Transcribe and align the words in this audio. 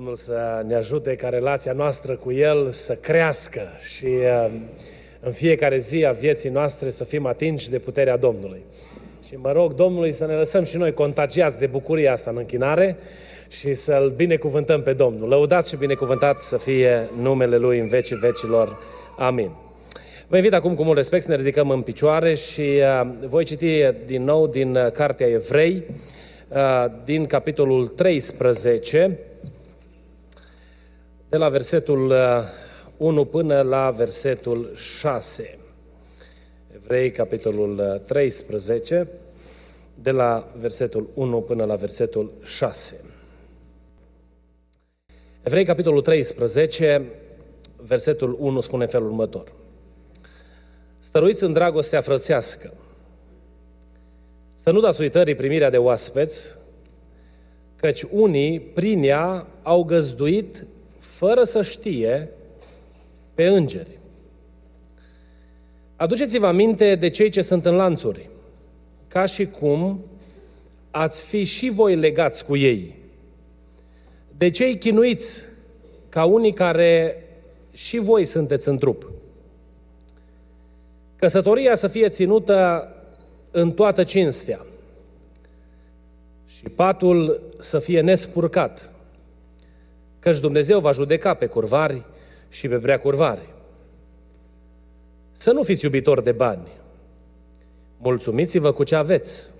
Domnul 0.00 0.18
să 0.18 0.64
ne 0.66 0.74
ajute 0.74 1.14
ca 1.14 1.28
relația 1.28 1.72
noastră 1.72 2.14
cu 2.14 2.32
El 2.32 2.70
să 2.70 2.94
crească 2.94 3.60
și 3.94 4.04
uh, 4.04 4.50
în 5.20 5.32
fiecare 5.32 5.78
zi 5.78 6.04
a 6.04 6.12
vieții 6.12 6.50
noastre 6.50 6.90
să 6.90 7.04
fim 7.04 7.26
atinși 7.26 7.70
de 7.70 7.78
puterea 7.78 8.16
Domnului. 8.16 8.62
Și 9.26 9.36
mă 9.36 9.52
rog 9.52 9.74
Domnului 9.74 10.12
să 10.12 10.26
ne 10.26 10.34
lăsăm 10.34 10.64
și 10.64 10.76
noi 10.76 10.92
contagiați 10.92 11.58
de 11.58 11.66
bucuria 11.66 12.12
asta 12.12 12.30
în 12.30 12.36
închinare 12.36 12.96
și 13.48 13.72
să-L 13.72 14.12
binecuvântăm 14.16 14.82
pe 14.82 14.92
Domnul. 14.92 15.28
Lăudați 15.28 15.70
și 15.70 15.76
binecuvântat 15.76 16.40
să 16.40 16.56
fie 16.56 17.08
numele 17.20 17.56
Lui 17.56 17.78
în 17.78 17.88
vecii 17.88 18.16
vecilor. 18.16 18.78
Amin. 19.18 19.50
Vă 20.28 20.36
invit 20.36 20.52
acum 20.52 20.74
cu 20.74 20.82
mult 20.82 20.96
respect 20.96 21.24
să 21.24 21.30
ne 21.30 21.36
ridicăm 21.36 21.70
în 21.70 21.82
picioare 21.82 22.34
și 22.34 22.60
uh, 22.60 23.08
voi 23.26 23.44
citi 23.44 23.86
din 24.06 24.24
nou 24.24 24.46
din 24.46 24.76
uh, 24.76 24.90
Cartea 24.90 25.26
Evrei, 25.26 25.82
uh, 26.48 26.84
din 27.04 27.26
capitolul 27.26 27.86
13, 27.86 29.18
de 31.30 31.36
la 31.36 31.48
versetul 31.48 32.14
1 32.96 33.20
uh, 33.20 33.26
până 33.30 33.62
la 33.62 33.90
versetul 33.90 34.70
6. 34.74 35.58
Evrei, 36.74 37.10
capitolul 37.10 38.02
13, 38.06 39.00
uh, 39.00 39.06
de 39.94 40.10
la 40.10 40.52
versetul 40.58 41.08
1 41.14 41.40
până 41.40 41.64
la 41.64 41.74
versetul 41.74 42.32
6. 42.44 43.04
Evrei, 45.42 45.64
capitolul 45.64 46.02
13, 46.02 47.02
versetul 47.76 48.36
1 48.38 48.60
spune 48.60 48.86
felul 48.86 49.06
următor. 49.06 49.52
Stăruiți 50.98 51.44
în 51.44 51.52
dragostea 51.52 52.00
frățească, 52.00 52.74
să 54.54 54.70
nu 54.70 54.80
dați 54.80 55.00
uitării 55.00 55.34
primirea 55.34 55.70
de 55.70 55.78
oaspeți, 55.78 56.58
căci 57.76 58.02
unii 58.02 58.60
prin 58.60 59.02
ea 59.02 59.46
au 59.62 59.84
găzduit 59.84 60.64
fără 61.20 61.44
să 61.44 61.62
știe, 61.62 62.28
pe 63.34 63.46
îngeri. 63.46 63.98
Aduceți-vă 65.96 66.46
aminte 66.46 66.94
de 66.94 67.08
cei 67.08 67.30
ce 67.30 67.42
sunt 67.42 67.66
în 67.66 67.74
lanțuri, 67.74 68.30
ca 69.08 69.26
și 69.26 69.46
cum 69.46 70.04
ați 70.90 71.24
fi 71.24 71.44
și 71.44 71.70
voi 71.70 71.96
legați 71.96 72.44
cu 72.44 72.56
ei. 72.56 72.94
De 74.36 74.50
cei 74.50 74.78
chinuiți, 74.78 75.42
ca 76.08 76.24
unii 76.24 76.52
care 76.52 77.24
și 77.72 77.98
voi 77.98 78.24
sunteți 78.24 78.68
în 78.68 78.78
trup. 78.78 79.10
Căsătoria 81.16 81.74
să 81.74 81.88
fie 81.88 82.08
ținută 82.08 82.88
în 83.50 83.72
toată 83.72 84.04
cinstea 84.04 84.66
și 86.46 86.62
patul 86.62 87.42
să 87.58 87.78
fie 87.78 88.00
nespurcat, 88.00 88.92
căci 90.20 90.38
Dumnezeu 90.38 90.80
va 90.80 90.92
judeca 90.92 91.34
pe 91.34 91.46
curvari 91.46 92.04
și 92.48 92.68
pe 92.68 92.76
prea 92.76 92.98
curvari. 92.98 93.48
Să 95.32 95.52
nu 95.52 95.62
fiți 95.62 95.84
iubitori 95.84 96.24
de 96.24 96.32
bani. 96.32 96.68
Mulțumiți-vă 97.98 98.72
cu 98.72 98.84
ce 98.84 98.94
aveți, 98.94 99.50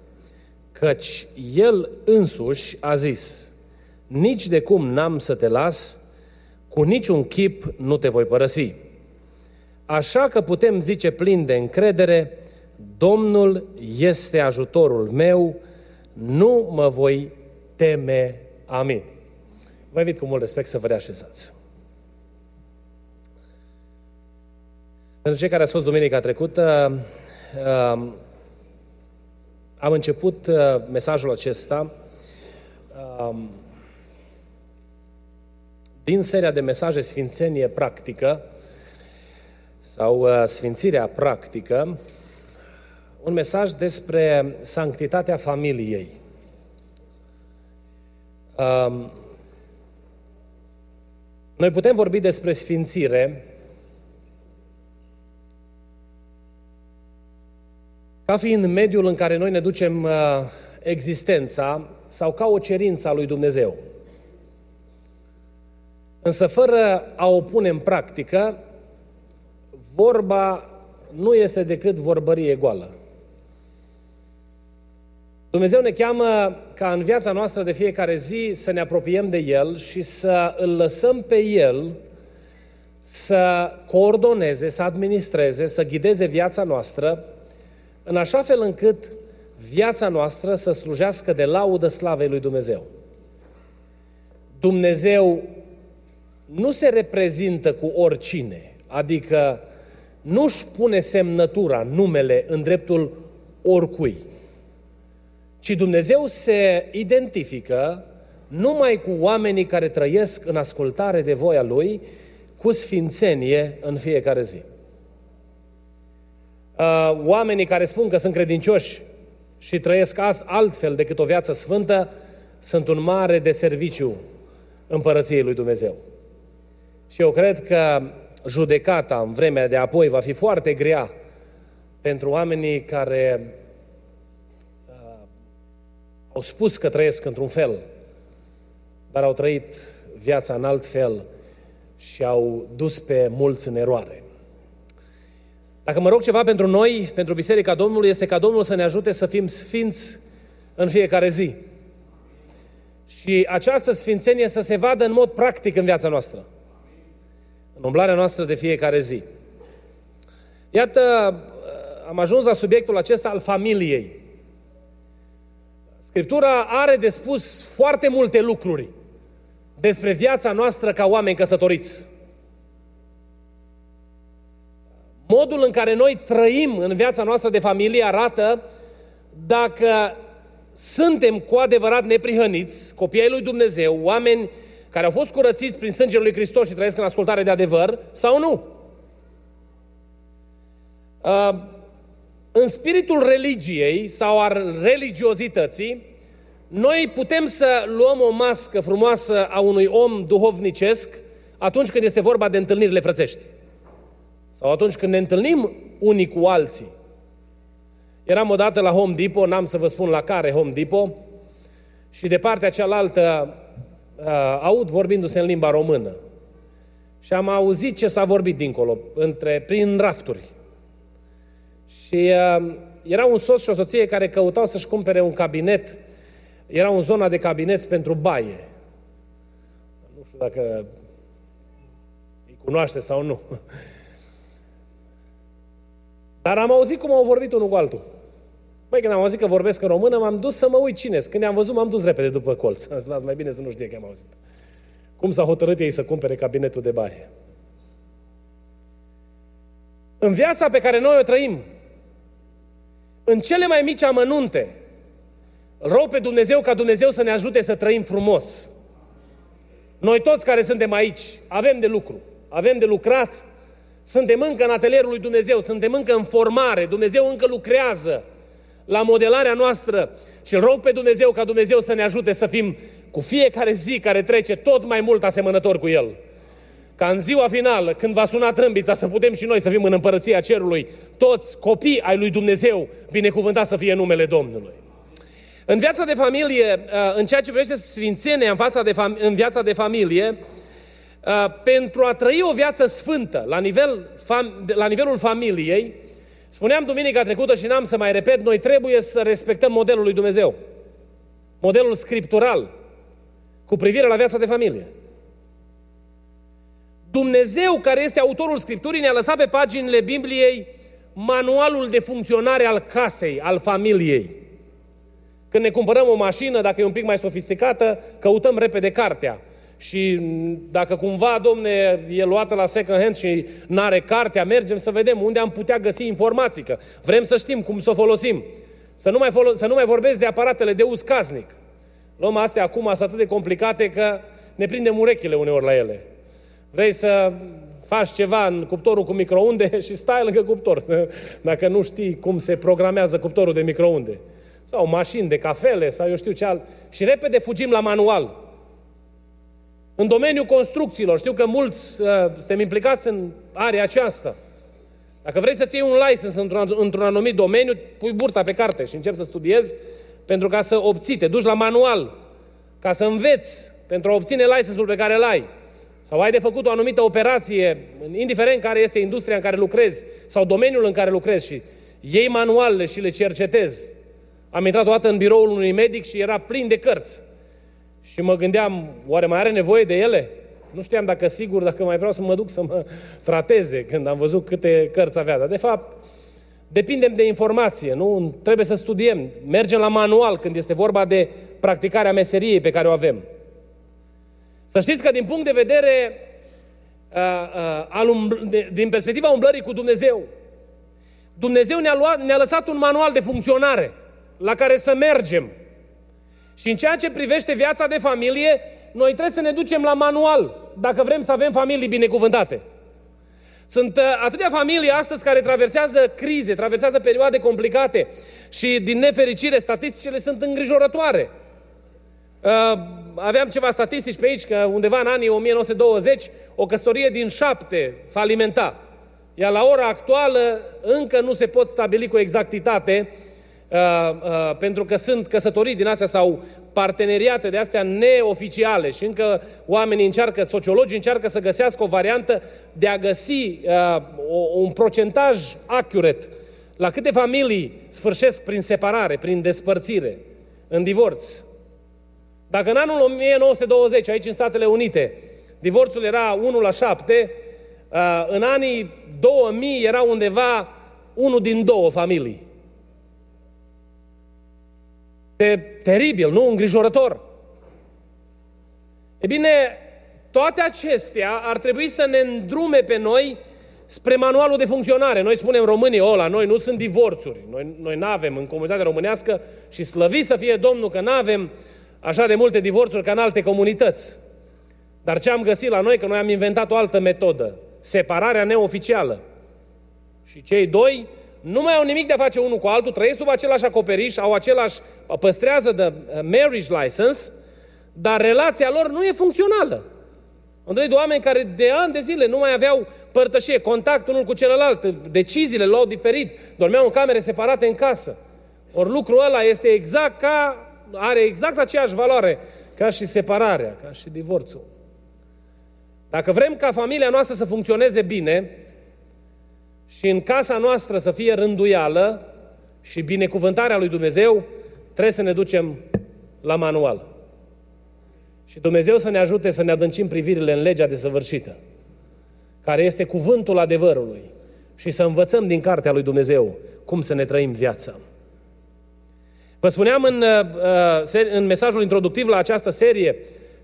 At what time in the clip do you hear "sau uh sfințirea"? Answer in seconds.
39.80-41.06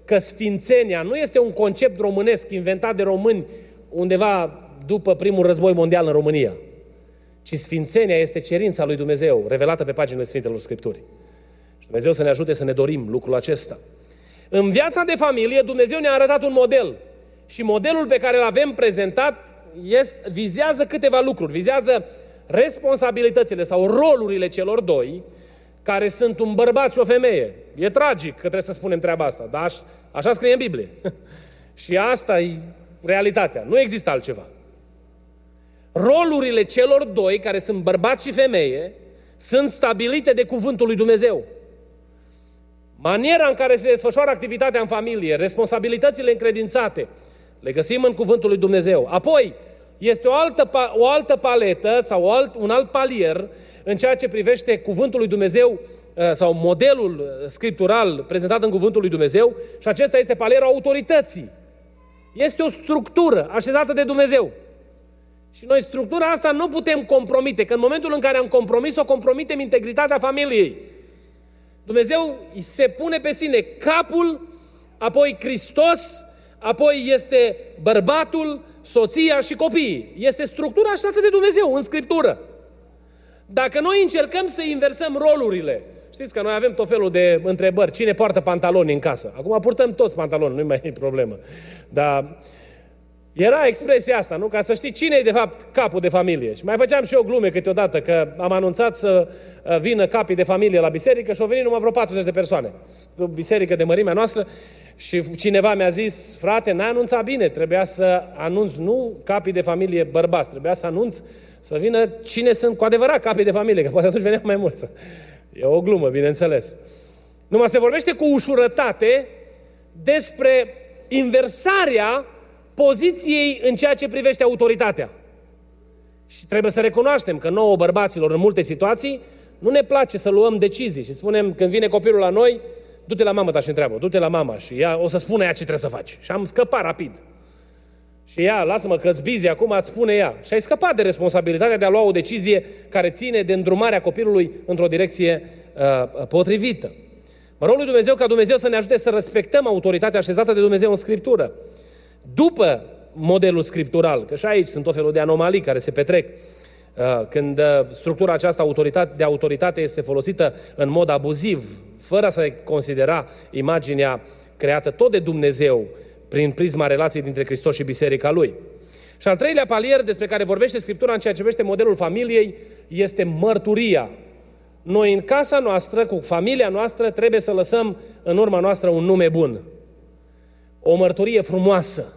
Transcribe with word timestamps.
că 0.04 0.18
sfințenia 0.18 1.02
nu 1.02 1.14
este 1.14 1.38
un 1.38 1.52
concept 1.52 2.00
românesc 2.00 2.50
inventat 2.50 2.96
de 2.96 3.02
români 3.02 3.44
undeva 3.88 4.60
după 4.86 5.14
primul 5.14 5.46
război 5.46 5.72
mondial 5.72 6.06
în 6.06 6.12
România, 6.12 6.52
ci 7.42 7.54
sfințenia 7.54 8.16
este 8.16 8.40
cerința 8.40 8.84
lui 8.84 8.96
Dumnezeu, 8.96 9.44
revelată 9.48 9.84
pe 9.84 9.92
paginile 9.92 10.24
Sfintelor 10.24 10.58
Scripturii. 10.58 11.02
Și 11.78 11.86
Dumnezeu 11.86 12.12
să 12.12 12.22
ne 12.22 12.28
ajute 12.28 12.52
să 12.52 12.64
ne 12.64 12.72
dorim 12.72 13.06
lucrul 13.10 13.34
acesta. 13.34 13.78
În 14.48 14.70
viața 14.70 15.02
de 15.06 15.14
familie, 15.16 15.62
Dumnezeu 15.64 15.98
ne-a 15.98 16.12
arătat 16.12 16.42
un 16.42 16.52
model. 16.52 16.94
Și 17.46 17.62
modelul 17.62 18.06
pe 18.06 18.16
care 18.16 18.36
îl 18.36 18.42
avem 18.42 18.72
prezentat 18.72 19.34
este, 19.84 20.30
vizează 20.32 20.84
câteva 20.84 21.20
lucruri. 21.20 21.52
Vizează 21.52 22.04
responsabilitățile 22.46 23.64
sau 23.64 23.86
rolurile 23.86 24.48
celor 24.48 24.80
doi, 24.80 25.22
care 25.86 26.08
sunt 26.08 26.38
un 26.38 26.54
bărbat 26.54 26.92
și 26.92 26.98
o 26.98 27.04
femeie. 27.04 27.54
E 27.74 27.90
tragic 27.90 28.32
că 28.32 28.38
trebuie 28.38 28.62
să 28.62 28.72
spunem 28.72 28.98
treaba 28.98 29.24
asta, 29.24 29.48
dar 29.50 29.72
așa 30.10 30.32
scrie 30.32 30.52
în 30.52 30.58
Biblie. 30.58 30.88
și 31.82 31.96
asta 31.96 32.40
e 32.40 32.58
realitatea. 33.04 33.64
Nu 33.68 33.78
există 33.78 34.10
altceva. 34.10 34.46
Rolurile 35.92 36.62
celor 36.62 37.04
doi, 37.04 37.38
care 37.38 37.58
sunt 37.58 37.78
bărbat 37.82 38.22
și 38.22 38.32
femeie, 38.32 38.92
sunt 39.36 39.70
stabilite 39.70 40.32
de 40.32 40.44
cuvântul 40.44 40.86
lui 40.86 40.96
Dumnezeu. 40.96 41.44
Maniera 42.96 43.46
în 43.46 43.54
care 43.54 43.76
se 43.76 43.88
desfășoară 43.88 44.30
activitatea 44.30 44.80
în 44.80 44.86
familie, 44.86 45.34
responsabilitățile 45.34 46.30
încredințate, 46.30 47.08
le 47.60 47.72
găsim 47.72 48.04
în 48.04 48.12
Cuvântul 48.12 48.48
lui 48.48 48.58
Dumnezeu. 48.58 49.08
Apoi, 49.10 49.54
este 49.98 50.28
o 50.28 50.32
altă, 50.32 50.70
o 50.96 51.08
altă 51.08 51.36
paletă 51.36 52.00
sau 52.04 52.30
alt, 52.30 52.54
un 52.54 52.70
alt 52.70 52.90
palier 52.90 53.48
în 53.88 53.96
ceea 53.96 54.16
ce 54.16 54.28
privește 54.28 54.78
Cuvântul 54.78 55.18
lui 55.18 55.28
Dumnezeu 55.28 55.80
uh, 56.14 56.30
sau 56.32 56.52
modelul 56.52 57.18
uh, 57.18 57.48
scriptural 57.48 58.24
prezentat 58.28 58.62
în 58.62 58.70
Cuvântul 58.70 59.00
lui 59.00 59.10
Dumnezeu 59.10 59.56
și 59.78 59.88
acesta 59.88 60.18
este 60.18 60.34
palierul 60.34 60.66
autorității. 60.66 61.50
Este 62.34 62.62
o 62.62 62.68
structură 62.68 63.48
așezată 63.50 63.92
de 63.92 64.02
Dumnezeu. 64.02 64.50
Și 65.52 65.64
noi 65.66 65.82
structura 65.82 66.26
asta 66.26 66.50
nu 66.50 66.68
putem 66.68 67.04
compromite, 67.04 67.64
că 67.64 67.74
în 67.74 67.80
momentul 67.80 68.12
în 68.12 68.20
care 68.20 68.36
am 68.36 68.48
compromis-o, 68.48 69.04
compromitem 69.04 69.60
integritatea 69.60 70.18
familiei. 70.18 70.76
Dumnezeu 71.84 72.38
se 72.58 72.88
pune 72.88 73.18
pe 73.18 73.32
sine 73.32 73.60
capul, 73.60 74.48
apoi 74.98 75.36
Hristos, 75.40 76.24
apoi 76.58 77.10
este 77.12 77.56
bărbatul, 77.82 78.64
soția 78.82 79.40
și 79.40 79.54
copiii. 79.54 80.12
Este 80.18 80.44
structura 80.44 80.88
așteptată 80.88 81.20
de 81.22 81.28
Dumnezeu 81.30 81.74
în 81.74 81.82
Scriptură. 81.82 82.38
Dacă 83.46 83.80
noi 83.80 84.02
încercăm 84.02 84.46
să 84.46 84.62
inversăm 84.62 85.18
rolurile, 85.18 85.82
știți 86.12 86.32
că 86.32 86.42
noi 86.42 86.54
avem 86.54 86.74
tot 86.74 86.88
felul 86.88 87.10
de 87.10 87.40
întrebări. 87.44 87.90
Cine 87.90 88.12
poartă 88.12 88.40
pantaloni 88.40 88.92
în 88.92 88.98
casă? 88.98 89.32
Acum 89.36 89.60
purtăm 89.60 89.94
toți 89.94 90.14
pantaloni, 90.14 90.56
nu 90.56 90.64
mai 90.64 90.80
e 90.82 90.92
problemă. 90.92 91.38
Dar 91.88 92.36
era 93.32 93.66
expresia 93.66 94.16
asta, 94.16 94.36
nu? 94.36 94.46
Ca 94.46 94.60
să 94.62 94.74
știi 94.74 94.92
cine 94.92 95.16
e 95.16 95.22
de 95.22 95.32
fapt 95.32 95.72
capul 95.72 96.00
de 96.00 96.08
familie. 96.08 96.54
Și 96.54 96.64
mai 96.64 96.76
făceam 96.76 97.04
și 97.04 97.14
eu 97.14 97.22
glume 97.22 97.48
câteodată, 97.48 98.00
că 98.00 98.34
am 98.38 98.52
anunțat 98.52 98.96
să 98.96 99.28
uh, 99.62 99.78
vină 99.78 100.06
capii 100.06 100.34
de 100.34 100.42
familie 100.42 100.80
la 100.80 100.88
biserică 100.88 101.32
și 101.32 101.40
au 101.40 101.46
venit 101.46 101.64
numai 101.64 101.78
vreo 101.78 101.90
40 101.90 102.24
de 102.24 102.30
persoane. 102.30 102.72
O 103.18 103.26
biserică 103.26 103.76
de 103.76 103.84
mărimea 103.84 104.12
noastră 104.12 104.46
și 104.96 105.36
cineva 105.36 105.74
mi-a 105.74 105.88
zis, 105.88 106.36
frate, 106.40 106.72
n-ai 106.72 106.88
anunțat 106.88 107.24
bine, 107.24 107.48
trebuia 107.48 107.84
să 107.84 108.22
anunț 108.36 108.74
nu 108.74 109.20
capii 109.24 109.52
de 109.52 109.60
familie 109.60 110.02
bărbați, 110.02 110.50
trebuia 110.50 110.74
să 110.74 110.86
anunț 110.86 111.22
să 111.66 111.76
vină 111.78 112.08
cine 112.24 112.52
sunt 112.52 112.76
cu 112.76 112.84
adevărat 112.84 113.22
capii 113.22 113.44
de 113.44 113.50
familie, 113.50 113.82
că 113.82 113.90
poate 113.90 114.06
atunci 114.06 114.22
veneau 114.22 114.40
mai 114.44 114.56
mulți. 114.56 114.84
E 115.52 115.64
o 115.64 115.80
glumă, 115.80 116.08
bineînțeles. 116.08 116.76
Numai 117.48 117.68
se 117.68 117.78
vorbește 117.78 118.12
cu 118.12 118.24
ușurătate 118.24 119.26
despre 120.02 120.74
inversarea 121.08 122.24
poziției 122.74 123.60
în 123.62 123.74
ceea 123.74 123.94
ce 123.94 124.08
privește 124.08 124.42
autoritatea. 124.42 125.10
Și 126.26 126.46
trebuie 126.46 126.72
să 126.72 126.80
recunoaștem 126.80 127.38
că 127.38 127.50
nouă 127.50 127.76
bărbaților 127.76 128.30
în 128.30 128.40
multe 128.40 128.62
situații 128.62 129.20
nu 129.58 129.70
ne 129.70 129.82
place 129.82 130.18
să 130.18 130.28
luăm 130.28 130.58
decizii 130.58 131.04
și 131.04 131.14
spunem 131.14 131.54
când 131.54 131.70
vine 131.70 131.86
copilul 131.86 132.20
la 132.20 132.30
noi, 132.30 132.60
du-te 133.04 133.22
la 133.22 133.32
mamă 133.32 133.50
ta 133.50 133.60
și 133.60 133.68
întreabă, 133.68 133.96
du-te 133.98 134.18
la 134.18 134.28
mama 134.28 134.58
și 134.58 134.80
ea 134.80 134.98
o 134.98 135.08
să 135.08 135.18
spună 135.18 135.44
ea 135.44 135.52
ce 135.52 135.64
trebuie 135.64 135.78
să 135.78 135.96
faci. 135.96 136.18
Și 136.20 136.30
am 136.30 136.44
scăpat 136.44 136.82
rapid. 136.82 137.20
Și 138.26 138.42
ea, 138.42 138.62
lasă-mă 138.62 138.96
că-ți 138.96 139.22
bizi 139.22 139.48
acum, 139.48 139.70
îți 139.70 139.88
spune 139.88 140.14
ea. 140.14 140.34
Și 140.44 140.52
ai 140.52 140.60
scăpat 140.60 140.96
de 140.96 141.02
responsabilitatea 141.02 141.78
de 141.78 141.84
a 141.84 141.88
lua 141.88 142.02
o 142.02 142.10
decizie 142.10 142.64
care 142.88 143.10
ține 143.10 143.42
de 143.42 143.52
îndrumarea 143.52 144.00
copilului 144.00 144.50
într-o 144.66 144.86
direcție 144.86 145.50
uh, 145.74 146.26
potrivită. 146.28 146.92
Mă 147.58 147.66
rog 147.66 147.76
lui 147.76 147.84
Dumnezeu 147.84 148.14
ca 148.14 148.26
Dumnezeu 148.26 148.56
să 148.56 148.68
ne 148.68 148.76
ajute 148.76 148.98
să 148.98 149.10
respectăm 149.10 149.66
autoritatea 149.66 150.18
așezată 150.18 150.52
de 150.52 150.60
Dumnezeu 150.60 150.90
în 150.90 150.96
Scriptură 150.96 151.52
după 152.34 152.84
modelul 153.12 153.62
scriptural, 153.62 154.24
că 154.24 154.36
și 154.36 154.46
aici 154.46 154.68
sunt 154.68 154.84
tot 154.84 154.94
felul 154.94 155.12
de 155.12 155.20
anomalii 155.20 155.60
care 155.60 155.78
se 155.78 155.90
petrec, 155.90 156.28
uh, 156.28 157.26
când 157.28 157.58
uh, 157.58 157.64
structura 157.90 158.32
aceasta 158.32 158.70
de 159.16 159.24
autoritate 159.24 159.80
este 159.80 160.00
folosită 160.00 160.54
în 160.74 160.88
mod 160.88 161.08
abuziv, 161.08 161.64
fără 162.00 162.28
să 162.28 162.52
considera 162.64 163.26
imaginea 163.50 164.20
creată 164.56 164.90
tot 164.90 165.10
de 165.10 165.18
Dumnezeu 165.18 165.84
prin 166.28 166.50
prisma 166.50 166.86
relației 166.86 167.22
dintre 167.22 167.44
Hristos 167.44 167.74
și 167.74 167.84
Biserica 167.84 168.30
Lui. 168.30 168.54
Și 169.18 169.28
al 169.28 169.36
treilea 169.36 169.66
palier 169.66 170.02
despre 170.02 170.26
care 170.26 170.44
vorbește 170.44 170.78
Scriptura 170.78 171.12
în 171.12 171.18
ceea 171.18 171.32
ce 171.32 171.38
privește 171.38 171.62
modelul 171.62 171.96
familiei 171.96 172.54
este 172.88 173.24
mărturia. 173.24 174.10
Noi 174.82 175.12
în 175.12 175.20
casa 175.20 175.58
noastră, 175.58 176.06
cu 176.06 176.20
familia 176.20 176.68
noastră, 176.68 177.10
trebuie 177.10 177.40
să 177.40 177.52
lăsăm 177.52 177.96
în 178.22 178.38
urma 178.38 178.60
noastră 178.60 178.88
un 178.88 179.04
nume 179.04 179.28
bun. 179.28 179.60
O 180.80 180.94
mărturie 180.94 181.40
frumoasă. 181.40 182.12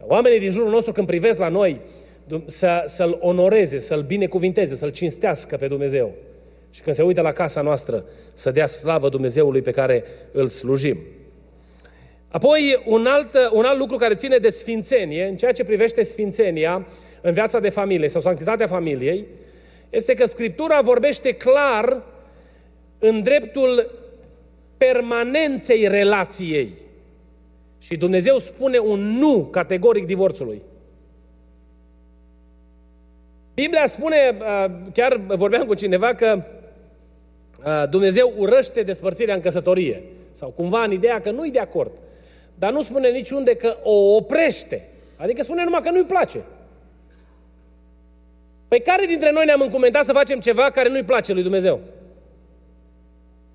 Oamenii 0.00 0.38
din 0.38 0.50
jurul 0.50 0.70
nostru 0.70 0.92
când 0.92 1.06
privesc 1.06 1.38
la 1.38 1.48
noi, 1.48 1.80
să, 2.46 2.84
să-L 2.86 3.18
onoreze, 3.20 3.78
să-L 3.78 4.02
binecuvinteze, 4.02 4.74
să-L 4.74 4.90
cinstească 4.90 5.56
pe 5.56 5.66
Dumnezeu. 5.66 6.14
Și 6.70 6.80
când 6.80 6.96
se 6.96 7.02
uită 7.02 7.20
la 7.20 7.32
casa 7.32 7.60
noastră, 7.60 8.04
să 8.34 8.50
dea 8.50 8.66
slavă 8.66 9.08
Dumnezeului 9.08 9.62
pe 9.62 9.70
care 9.70 10.04
îl 10.32 10.48
slujim. 10.48 10.98
Apoi, 12.28 12.82
un 12.86 13.06
alt, 13.06 13.34
un 13.52 13.64
alt 13.64 13.78
lucru 13.78 13.96
care 13.96 14.14
ține 14.14 14.38
de 14.38 14.48
sfințenie, 14.48 15.24
în 15.24 15.36
ceea 15.36 15.52
ce 15.52 15.64
privește 15.64 16.02
sfințenia 16.02 16.86
în 17.20 17.32
viața 17.32 17.58
de 17.58 17.68
familie 17.68 18.08
sau 18.08 18.20
sanctitatea 18.20 18.66
familiei, 18.66 19.26
este 19.90 20.14
că 20.14 20.26
Scriptura 20.26 20.80
vorbește 20.80 21.32
clar 21.32 22.02
în 22.98 23.22
dreptul 23.22 23.90
permanenței 24.76 25.88
relației. 25.88 26.72
Și 27.78 27.96
Dumnezeu 27.96 28.38
spune 28.38 28.78
un 28.78 29.00
nu 29.00 29.44
categoric 29.44 30.06
divorțului. 30.06 30.62
Biblia 33.54 33.86
spune, 33.86 34.16
uh, 34.38 34.70
chiar 34.92 35.16
vorbeam 35.16 35.66
cu 35.66 35.74
cineva, 35.74 36.14
că 36.14 36.42
uh, 37.64 37.88
Dumnezeu 37.90 38.32
urăște 38.36 38.82
despărțirea 38.82 39.34
în 39.34 39.40
căsătorie. 39.40 40.02
Sau 40.32 40.48
cumva 40.48 40.82
în 40.82 40.92
ideea 40.92 41.20
că 41.20 41.30
nu-i 41.30 41.50
de 41.50 41.58
acord. 41.58 41.90
Dar 42.58 42.72
nu 42.72 42.82
spune 42.82 43.10
niciunde 43.10 43.54
că 43.54 43.76
o 43.82 44.14
oprește. 44.14 44.88
Adică 45.16 45.42
spune 45.42 45.64
numai 45.64 45.82
că 45.82 45.90
nu-i 45.90 46.04
place. 46.04 46.44
Păi 48.68 48.80
care 48.80 49.06
dintre 49.06 49.30
noi 49.30 49.44
ne-am 49.44 49.60
încumentat 49.60 50.04
să 50.04 50.12
facem 50.12 50.40
ceva 50.40 50.70
care 50.70 50.88
nu-i 50.88 51.02
place 51.02 51.32
lui 51.32 51.42
Dumnezeu? 51.42 51.80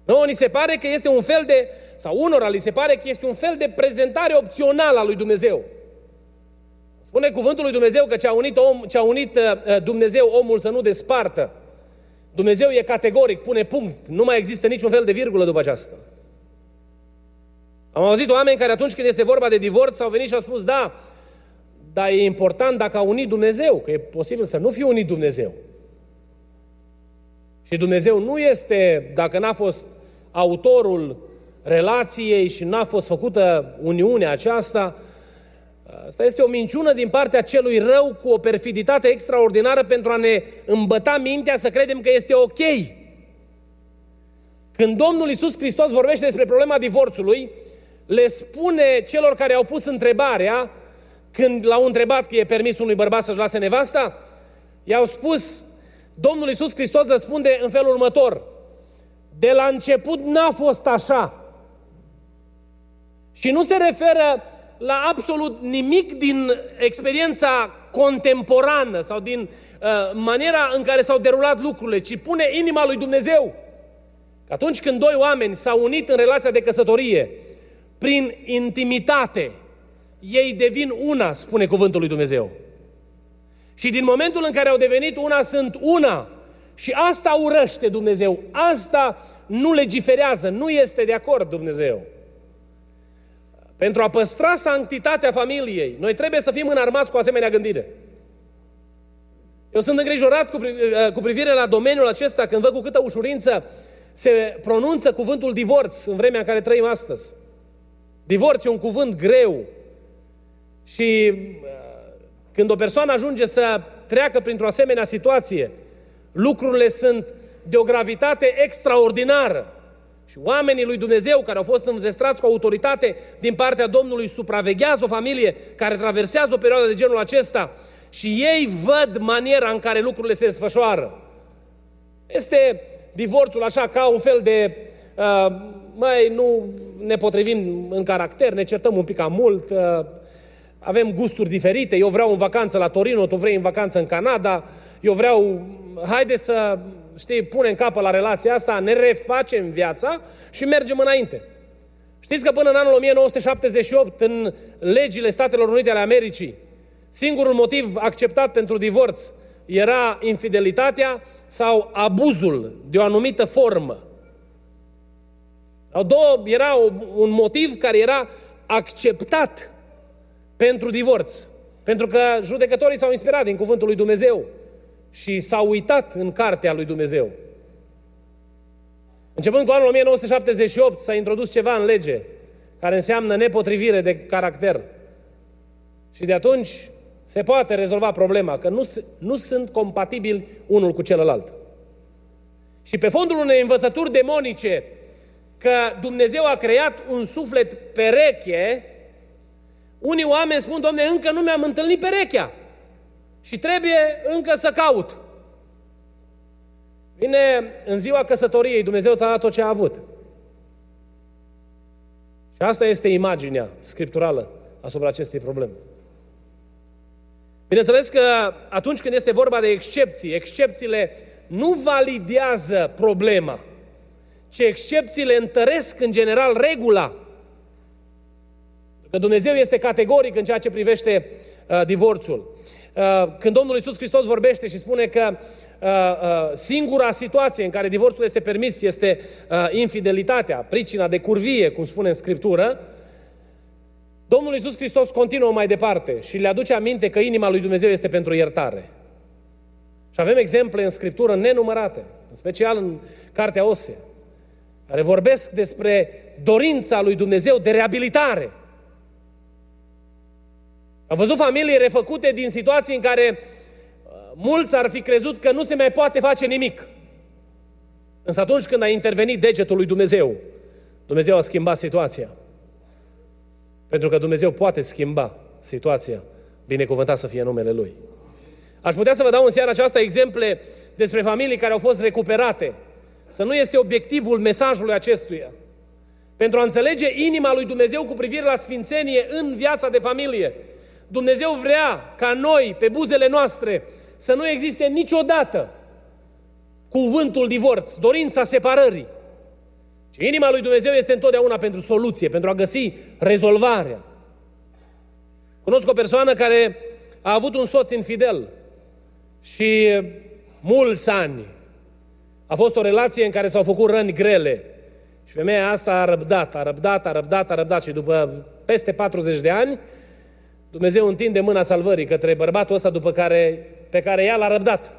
Nu, 0.05 0.23
ni 0.23 0.33
se 0.33 0.47
pare 0.47 0.75
că 0.75 0.87
este 0.87 1.09
un 1.09 1.21
fel 1.21 1.43
de, 1.45 1.67
sau 1.95 2.17
unora 2.17 2.49
li 2.49 2.57
se 2.59 2.71
pare 2.71 2.95
că 2.95 3.01
este 3.03 3.25
un 3.25 3.33
fel 3.33 3.55
de 3.57 3.73
prezentare 3.75 4.35
opțională 4.35 4.99
a 4.99 5.03
lui 5.03 5.15
Dumnezeu. 5.15 5.61
Spune 7.01 7.29
cuvântul 7.29 7.63
lui 7.63 7.71
Dumnezeu 7.71 8.05
că 8.05 8.15
ce 8.15 8.27
a 8.27 8.33
unit, 8.33 8.57
om, 8.57 8.81
ce 8.87 8.97
a 8.97 9.03
unit 9.03 9.35
uh, 9.35 9.83
Dumnezeu 9.83 10.27
omul 10.27 10.59
să 10.59 10.69
nu 10.69 10.81
despartă. 10.81 11.51
Dumnezeu 12.35 12.69
e 12.69 12.81
categoric, 12.81 13.41
pune 13.41 13.63
punct. 13.63 14.07
Nu 14.07 14.23
mai 14.23 14.37
există 14.37 14.67
niciun 14.67 14.89
fel 14.89 15.03
de 15.03 15.11
virgulă 15.11 15.45
după 15.45 15.59
aceasta. 15.59 15.95
Am 17.93 18.03
auzit 18.03 18.29
oameni 18.29 18.57
care 18.57 18.71
atunci 18.71 18.93
când 18.93 19.07
este 19.07 19.23
vorba 19.23 19.49
de 19.49 19.57
divorț 19.57 19.99
au 19.99 20.09
venit 20.09 20.27
și 20.27 20.33
au 20.33 20.39
spus, 20.39 20.63
da, 20.63 20.93
dar 21.93 22.09
e 22.09 22.23
important 22.23 22.77
dacă 22.77 22.97
a 22.97 23.01
unit 23.01 23.27
Dumnezeu, 23.27 23.81
că 23.85 23.91
e 23.91 23.97
posibil 23.97 24.45
să 24.45 24.57
nu 24.57 24.69
fie 24.69 24.83
unit 24.83 25.07
Dumnezeu. 25.07 25.53
Și 27.63 27.77
Dumnezeu 27.77 28.19
nu 28.19 28.37
este, 28.37 29.11
dacă 29.15 29.39
n-a 29.39 29.53
fost 29.53 29.87
autorul 30.31 31.17
relației 31.63 32.49
și 32.49 32.63
n-a 32.63 32.83
fost 32.83 33.07
făcută 33.07 33.75
uniunea 33.81 34.31
aceasta, 34.31 34.95
Asta 36.07 36.23
este 36.23 36.41
o 36.41 36.47
minciună 36.47 36.93
din 36.93 37.09
partea 37.09 37.41
celui 37.41 37.77
rău 37.77 38.17
cu 38.23 38.29
o 38.29 38.37
perfiditate 38.37 39.07
extraordinară 39.07 39.83
pentru 39.83 40.11
a 40.11 40.15
ne 40.15 40.43
îmbăta 40.65 41.17
mintea 41.17 41.57
să 41.57 41.69
credem 41.69 42.01
că 42.01 42.09
este 42.13 42.33
ok. 42.33 42.59
Când 44.71 44.97
Domnul 44.97 45.29
Isus 45.29 45.57
Hristos 45.57 45.91
vorbește 45.91 46.25
despre 46.25 46.45
problema 46.45 46.77
divorțului, 46.77 47.49
le 48.05 48.27
spune 48.27 49.03
celor 49.07 49.33
care 49.33 49.53
au 49.53 49.63
pus 49.63 49.85
întrebarea, 49.85 50.69
când 51.31 51.65
l-au 51.65 51.85
întrebat 51.85 52.27
că 52.27 52.35
e 52.35 52.43
permis 52.43 52.79
unui 52.79 52.95
bărbat 52.95 53.23
să-și 53.23 53.37
lase 53.37 53.57
nevasta, 53.57 54.17
i-au 54.83 55.05
spus, 55.05 55.63
Domnul 56.13 56.49
Isus 56.49 56.73
Hristos 56.73 57.07
răspunde 57.07 57.59
în 57.61 57.69
felul 57.69 57.91
următor, 57.91 58.41
de 59.39 59.51
la 59.51 59.65
început 59.65 60.19
n-a 60.19 60.51
fost 60.51 60.85
așa. 60.85 61.43
Și 63.33 63.51
nu 63.51 63.63
se 63.63 63.75
referă 63.75 64.43
la 64.77 65.05
absolut 65.09 65.61
nimic 65.61 66.13
din 66.13 66.51
experiența 66.77 67.71
contemporană 67.91 69.01
sau 69.01 69.19
din 69.19 69.39
uh, 69.39 69.89
maniera 70.13 70.71
în 70.75 70.83
care 70.83 71.01
s-au 71.01 71.17
derulat 71.17 71.61
lucrurile, 71.61 71.99
ci 71.99 72.17
pune 72.17 72.49
inima 72.51 72.85
lui 72.85 72.97
Dumnezeu. 72.97 73.55
Că 74.47 74.53
atunci 74.53 74.81
când 74.81 74.99
doi 74.99 75.13
oameni 75.17 75.55
s-au 75.55 75.83
unit 75.83 76.09
în 76.09 76.15
relația 76.15 76.51
de 76.51 76.61
căsătorie, 76.61 77.29
prin 78.03 78.35
intimitate, 78.45 79.51
ei 80.19 80.53
devin 80.53 80.93
una, 80.99 81.33
spune 81.33 81.65
cuvântul 81.65 81.99
lui 81.99 82.09
Dumnezeu. 82.09 82.49
Și 83.73 83.89
din 83.89 84.03
momentul 84.03 84.43
în 84.45 84.51
care 84.51 84.69
au 84.69 84.77
devenit 84.77 85.17
una, 85.17 85.41
sunt 85.41 85.77
una. 85.81 86.27
Și 86.75 86.91
asta 86.91 87.39
urăște 87.43 87.87
Dumnezeu. 87.87 88.39
Asta 88.51 89.17
nu 89.45 89.73
legiferează, 89.73 90.49
nu 90.49 90.69
este 90.69 91.03
de 91.03 91.13
acord 91.13 91.49
Dumnezeu. 91.49 92.01
Pentru 93.75 94.01
a 94.01 94.09
păstra 94.09 94.55
sanctitatea 94.55 95.31
familiei, 95.31 95.95
noi 95.99 96.13
trebuie 96.13 96.41
să 96.41 96.51
fim 96.51 96.67
înarmați 96.67 97.11
cu 97.11 97.17
asemenea 97.17 97.49
gândire. 97.49 97.87
Eu 99.73 99.81
sunt 99.81 99.99
îngrijorat 99.99 100.49
cu, 100.49 100.59
cu 101.13 101.21
privire 101.21 101.53
la 101.53 101.65
domeniul 101.65 102.07
acesta 102.07 102.45
când 102.45 102.61
văd 102.61 102.73
cu 102.73 102.81
câtă 102.81 103.01
ușurință 103.03 103.63
se 104.13 104.59
pronunță 104.61 105.13
cuvântul 105.13 105.53
divorț 105.53 106.05
în 106.05 106.15
vremea 106.15 106.39
în 106.39 106.45
care 106.45 106.61
trăim 106.61 106.85
astăzi. 106.85 107.33
Divorț 108.23 108.63
e 108.63 108.69
un 108.69 108.79
cuvânt 108.79 109.15
greu. 109.15 109.59
Și 110.83 111.31
uh, 111.33 111.69
când 112.53 112.71
o 112.71 112.75
persoană 112.75 113.11
ajunge 113.11 113.45
să 113.45 113.81
treacă 114.07 114.39
printr-o 114.39 114.67
asemenea 114.67 115.03
situație, 115.03 115.71
lucrurile 116.31 116.89
sunt 116.89 117.33
de 117.63 117.77
o 117.77 117.83
gravitate 117.83 118.53
extraordinară. 118.63 119.73
Și 120.25 120.37
oamenii 120.43 120.85
lui 120.85 120.97
Dumnezeu 120.97 121.41
care 121.41 121.57
au 121.57 121.63
fost 121.63 121.87
înzestrați 121.87 122.41
cu 122.41 122.45
autoritate 122.45 123.15
din 123.39 123.53
partea 123.53 123.87
Domnului 123.87 124.27
supraveghează 124.27 125.03
o 125.03 125.07
familie 125.07 125.55
care 125.75 125.95
traversează 125.95 126.53
o 126.53 126.57
perioadă 126.57 126.87
de 126.87 126.93
genul 126.93 127.17
acesta 127.17 127.75
și 128.09 128.27
ei 128.27 128.69
văd 128.83 129.17
maniera 129.17 129.69
în 129.69 129.79
care 129.79 129.99
lucrurile 129.99 130.33
se 130.33 130.45
desfășoară. 130.45 131.21
Este 132.27 132.81
divorțul 133.11 133.63
așa 133.63 133.87
ca 133.87 134.07
un 134.07 134.19
fel 134.19 134.39
de 134.43 134.77
uh, 135.15 135.47
mai 135.95 136.31
nu 136.35 136.65
ne 137.05 137.15
potrivim 137.15 137.87
în 137.89 138.03
caracter, 138.03 138.53
ne 138.53 138.63
certăm 138.63 138.97
un 138.97 139.03
pic 139.03 139.15
cam 139.15 139.33
mult, 139.33 139.69
uh, 139.69 140.05
avem 140.79 141.13
gusturi 141.13 141.49
diferite, 141.49 141.95
eu 141.95 142.07
vreau 142.07 142.31
în 142.31 142.37
vacanță 142.37 142.77
la 142.77 142.87
Torino, 142.87 143.27
tu 143.27 143.35
vrei 143.35 143.55
în 143.55 143.61
vacanță 143.61 143.99
în 143.99 144.05
Canada, 144.05 144.63
eu 145.01 145.13
vreau, 145.13 145.61
haide 146.05 146.37
să 146.37 146.79
știi, 147.17 147.43
punem 147.43 147.75
capă 147.75 148.01
la 148.01 148.09
relația 148.09 148.53
asta, 148.53 148.79
ne 148.79 148.93
refacem 148.93 149.69
viața 149.69 150.21
și 150.51 150.63
mergem 150.65 150.99
înainte. 150.99 151.41
Știți 152.19 152.43
că 152.43 152.51
până 152.51 152.69
în 152.69 152.75
anul 152.75 152.93
1978, 152.93 154.21
în 154.21 154.53
legile 154.79 155.29
Statelor 155.29 155.69
Unite 155.69 155.89
ale 155.89 155.99
Americii, 155.99 156.55
singurul 157.09 157.53
motiv 157.53 157.95
acceptat 157.95 158.51
pentru 158.51 158.77
divorț 158.77 159.31
era 159.65 160.19
infidelitatea 160.21 161.21
sau 161.47 161.89
abuzul 161.93 162.75
de 162.89 162.97
o 162.97 163.03
anumită 163.03 163.45
formă. 163.45 163.97
Două, 166.01 166.41
era 166.45 166.73
un 167.15 167.29
motiv 167.29 167.77
care 167.77 167.99
era 167.99 168.29
acceptat 168.65 169.71
pentru 170.55 170.89
divorț. 170.89 171.47
Pentru 171.83 172.07
că 172.07 172.19
judecătorii 172.43 172.97
s-au 172.97 173.11
inspirat 173.11 173.43
din 173.43 173.55
cuvântul 173.55 173.87
lui 173.87 173.95
Dumnezeu 173.95 174.45
și 175.11 175.39
s-au 175.39 175.69
uitat 175.69 176.15
în 176.15 176.31
cartea 176.31 176.73
lui 176.73 176.85
Dumnezeu. 176.85 177.29
Începând 179.33 179.65
cu 179.65 179.71
anul 179.71 179.87
1978 179.87 180.99
s-a 180.99 181.13
introdus 181.13 181.51
ceva 181.51 181.75
în 181.75 181.85
lege 181.85 182.21
care 182.79 182.95
înseamnă 182.95 183.35
nepotrivire 183.35 184.01
de 184.01 184.17
caracter. 184.17 184.81
Și 186.11 186.25
de 186.25 186.33
atunci 186.33 186.89
se 187.25 187.43
poate 187.43 187.75
rezolva 187.75 188.11
problema, 188.11 188.57
că 188.57 188.69
nu, 188.69 188.89
nu 189.17 189.35
sunt 189.35 189.69
compatibili 189.69 190.47
unul 190.67 190.93
cu 190.93 191.01
celălalt. 191.01 191.53
Și 192.83 192.97
pe 192.97 193.09
fondul 193.09 193.37
unei 193.37 193.61
învățături 193.61 194.11
demonice 194.11 194.83
că 195.63 195.99
Dumnezeu 196.01 196.45
a 196.45 196.55
creat 196.55 196.93
un 197.09 197.25
suflet 197.25 197.93
pereche, 197.93 198.83
unii 199.99 200.23
oameni 200.23 200.61
spun, 200.61 200.81
Domne, 200.81 201.03
încă 201.03 201.31
nu 201.31 201.41
mi-am 201.41 201.63
întâlnit 201.63 201.99
perechea 201.99 202.51
și 203.41 203.57
trebuie 203.59 204.21
încă 204.23 204.55
să 204.55 204.71
caut. 204.71 205.17
Vine 207.17 207.63
în 207.85 207.99
ziua 207.99 208.23
căsătoriei, 208.23 208.83
Dumnezeu 208.83 209.15
ți-a 209.15 209.29
dat 209.29 209.39
tot 209.39 209.51
ce 209.51 209.61
a 209.61 209.67
avut. 209.67 209.93
Și 212.55 212.61
asta 212.61 212.85
este 212.85 213.07
imaginea 213.07 213.69
scripturală 213.79 214.49
asupra 214.81 215.07
acestei 215.07 215.39
probleme. 215.39 215.71
Bineînțeles 217.67 218.09
că 218.09 218.53
atunci 218.69 219.01
când 219.01 219.13
este 219.13 219.31
vorba 219.31 219.59
de 219.59 219.67
excepții, 219.67 220.33
excepțiile 220.33 221.11
nu 221.47 221.71
validează 221.71 222.91
problema, 222.95 223.59
ci 224.53 224.59
excepțiile 224.59 225.35
întăresc 225.35 225.99
în 225.99 226.11
general 226.11 226.57
regula. 226.69 227.13
Că 229.09 229.17
Dumnezeu 229.17 229.53
este 229.53 229.77
categoric 229.77 230.35
în 230.35 230.43
ceea 230.43 230.57
ce 230.57 230.69
privește 230.69 231.25
uh, 231.67 231.85
divorțul. 231.85 232.57
Uh, 232.93 233.37
când 233.39 233.55
Domnul 233.55 233.75
Iisus 233.75 233.95
Hristos 233.95 234.25
vorbește 234.25 234.67
și 234.67 234.77
spune 234.77 235.05
că 235.05 235.37
uh, 235.37 235.87
uh, 235.87 236.57
singura 236.57 237.11
situație 237.11 237.63
în 237.63 237.69
care 237.69 237.89
divorțul 237.89 238.23
este 238.23 238.39
permis 238.39 238.81
este 238.81 239.19
infidelitatea, 239.71 240.57
pricina 240.57 241.07
de 241.07 241.19
curvie, 241.19 241.69
cum 241.69 241.85
spune 241.85 242.09
în 242.09 242.15
Scriptură, 242.15 242.79
Domnul 244.27 244.53
Iisus 244.53 244.75
Hristos 244.75 245.09
continuă 245.09 245.51
mai 245.51 245.67
departe 245.67 246.21
și 246.21 246.37
le 246.37 246.47
aduce 246.47 246.73
aminte 246.73 247.09
că 247.09 247.19
inima 247.19 247.49
lui 247.49 247.59
Dumnezeu 247.59 247.89
este 247.89 248.07
pentru 248.07 248.33
iertare. 248.33 248.89
Și 250.11 250.19
avem 250.19 250.37
exemple 250.37 250.83
în 250.83 250.89
Scriptură 250.89 251.35
nenumărate, 251.35 252.03
în 252.29 252.35
special 252.35 252.77
în 252.77 252.99
Cartea 253.31 253.65
Osea, 253.65 253.95
care 254.93 255.05
vorbesc 255.05 255.49
despre 255.49 256.09
dorința 256.43 257.01
lui 257.01 257.15
Dumnezeu 257.15 257.57
de 257.57 257.71
reabilitare– 257.71 258.51
am 261.13 261.19
văzut 261.19 261.37
familii 261.37 261.77
refăcute 261.77 262.31
din 262.31 262.49
situații 262.49 262.95
în 262.95 263.01
care 263.01 263.39
uh, 263.39 264.11
mulți 264.35 264.75
ar 264.75 264.89
fi 264.89 265.01
crezut 265.01 265.39
că 265.39 265.51
nu 265.51 265.63
se 265.63 265.75
mai 265.75 265.91
poate 265.91 266.19
face 266.19 266.45
nimic. 266.45 266.87
Însă 268.23 268.39
atunci 268.39 268.65
când 268.65 268.81
a 268.81 268.87
intervenit 268.87 269.41
degetul 269.41 269.75
lui 269.75 269.85
Dumnezeu, 269.85 270.35
Dumnezeu 271.05 271.37
a 271.37 271.41
schimbat 271.41 271.77
situația. 271.77 272.29
Pentru 273.87 274.09
că 274.09 274.17
Dumnezeu 274.17 274.51
poate 274.51 274.81
schimba 274.81 275.35
situația. 275.59 276.23
Binecuvântat 276.65 277.17
să 277.17 277.27
fie 277.27 277.43
numele 277.43 277.71
Lui. 277.71 277.93
Aș 278.81 278.95
putea 278.95 279.13
să 279.13 279.23
vă 279.23 279.29
dau 279.29 279.45
în 279.45 279.51
seara 279.51 279.69
aceasta 279.69 279.99
exemple 279.99 280.61
despre 280.95 281.21
familii 281.21 281.57
care 281.57 281.73
au 281.73 281.79
fost 281.79 282.01
recuperate. 282.01 282.73
Să 283.33 283.43
nu 283.43 283.55
este 283.55 283.77
obiectivul 283.77 284.39
mesajului 284.39 284.93
acestuia. 284.93 285.51
Pentru 286.37 286.59
a 286.59 286.63
înțelege 286.63 287.23
inima 287.25 287.53
lui 287.53 287.65
Dumnezeu 287.65 288.03
cu 288.03 288.13
privire 288.13 288.43
la 288.43 288.55
sfințenie 288.55 289.25
în 289.29 289.55
viața 289.55 289.89
de 289.89 289.97
familie. 289.97 290.53
Dumnezeu 291.07 291.51
vrea 291.61 292.13
ca 292.17 292.33
noi, 292.33 292.75
pe 292.79 292.89
buzele 292.89 293.27
noastre, 293.27 293.83
să 294.17 294.33
nu 294.33 294.47
existe 294.47 294.85
niciodată 294.85 295.69
cuvântul 296.89 297.47
divorț, 297.47 297.93
dorința 297.95 298.43
separării. 298.43 299.07
Și 300.11 300.27
inima 300.27 300.51
lui 300.51 300.61
Dumnezeu 300.61 300.93
este 300.93 301.13
întotdeauna 301.13 301.57
pentru 301.57 301.81
soluție, 301.81 302.29
pentru 302.29 302.49
a 302.49 302.55
găsi 302.55 302.93
rezolvarea. 303.19 304.03
Cunosc 305.63 305.89
o 305.89 305.93
persoană 305.93 306.33
care 306.33 306.77
a 307.21 307.33
avut 307.33 307.55
un 307.55 307.65
soț 307.65 307.91
infidel 307.91 308.47
și 309.41 310.01
mulți 310.61 311.09
ani 311.09 311.45
a 312.53 312.55
fost 312.55 312.75
o 312.75 312.81
relație 312.81 313.25
în 313.25 313.31
care 313.31 313.47
s-au 313.47 313.63
făcut 313.63 313.89
răni 313.89 314.13
grele. 314.13 314.63
Și 315.25 315.33
femeia 315.33 315.69
asta 315.69 315.93
a 315.93 316.05
răbdat, 316.05 316.55
a 316.55 316.63
răbdat, 316.63 317.05
a 317.05 317.11
răbdat, 317.11 317.51
a 317.51 317.55
răbdat 317.55 317.83
și 317.83 317.91
după 317.91 318.45
peste 318.65 318.91
40 318.91 319.39
de 319.39 319.49
ani, 319.49 319.79
Dumnezeu 320.71 321.07
întinde 321.07 321.39
mâna 321.39 321.63
salvării 321.63 322.05
către 322.05 322.33
bărbatul 322.33 322.75
ăsta 322.75 322.89
după 322.89 323.11
care, 323.11 323.69
pe 323.89 323.99
care 323.99 324.23
ea 324.23 324.35
l-a 324.35 324.47
răbdat 324.47 324.95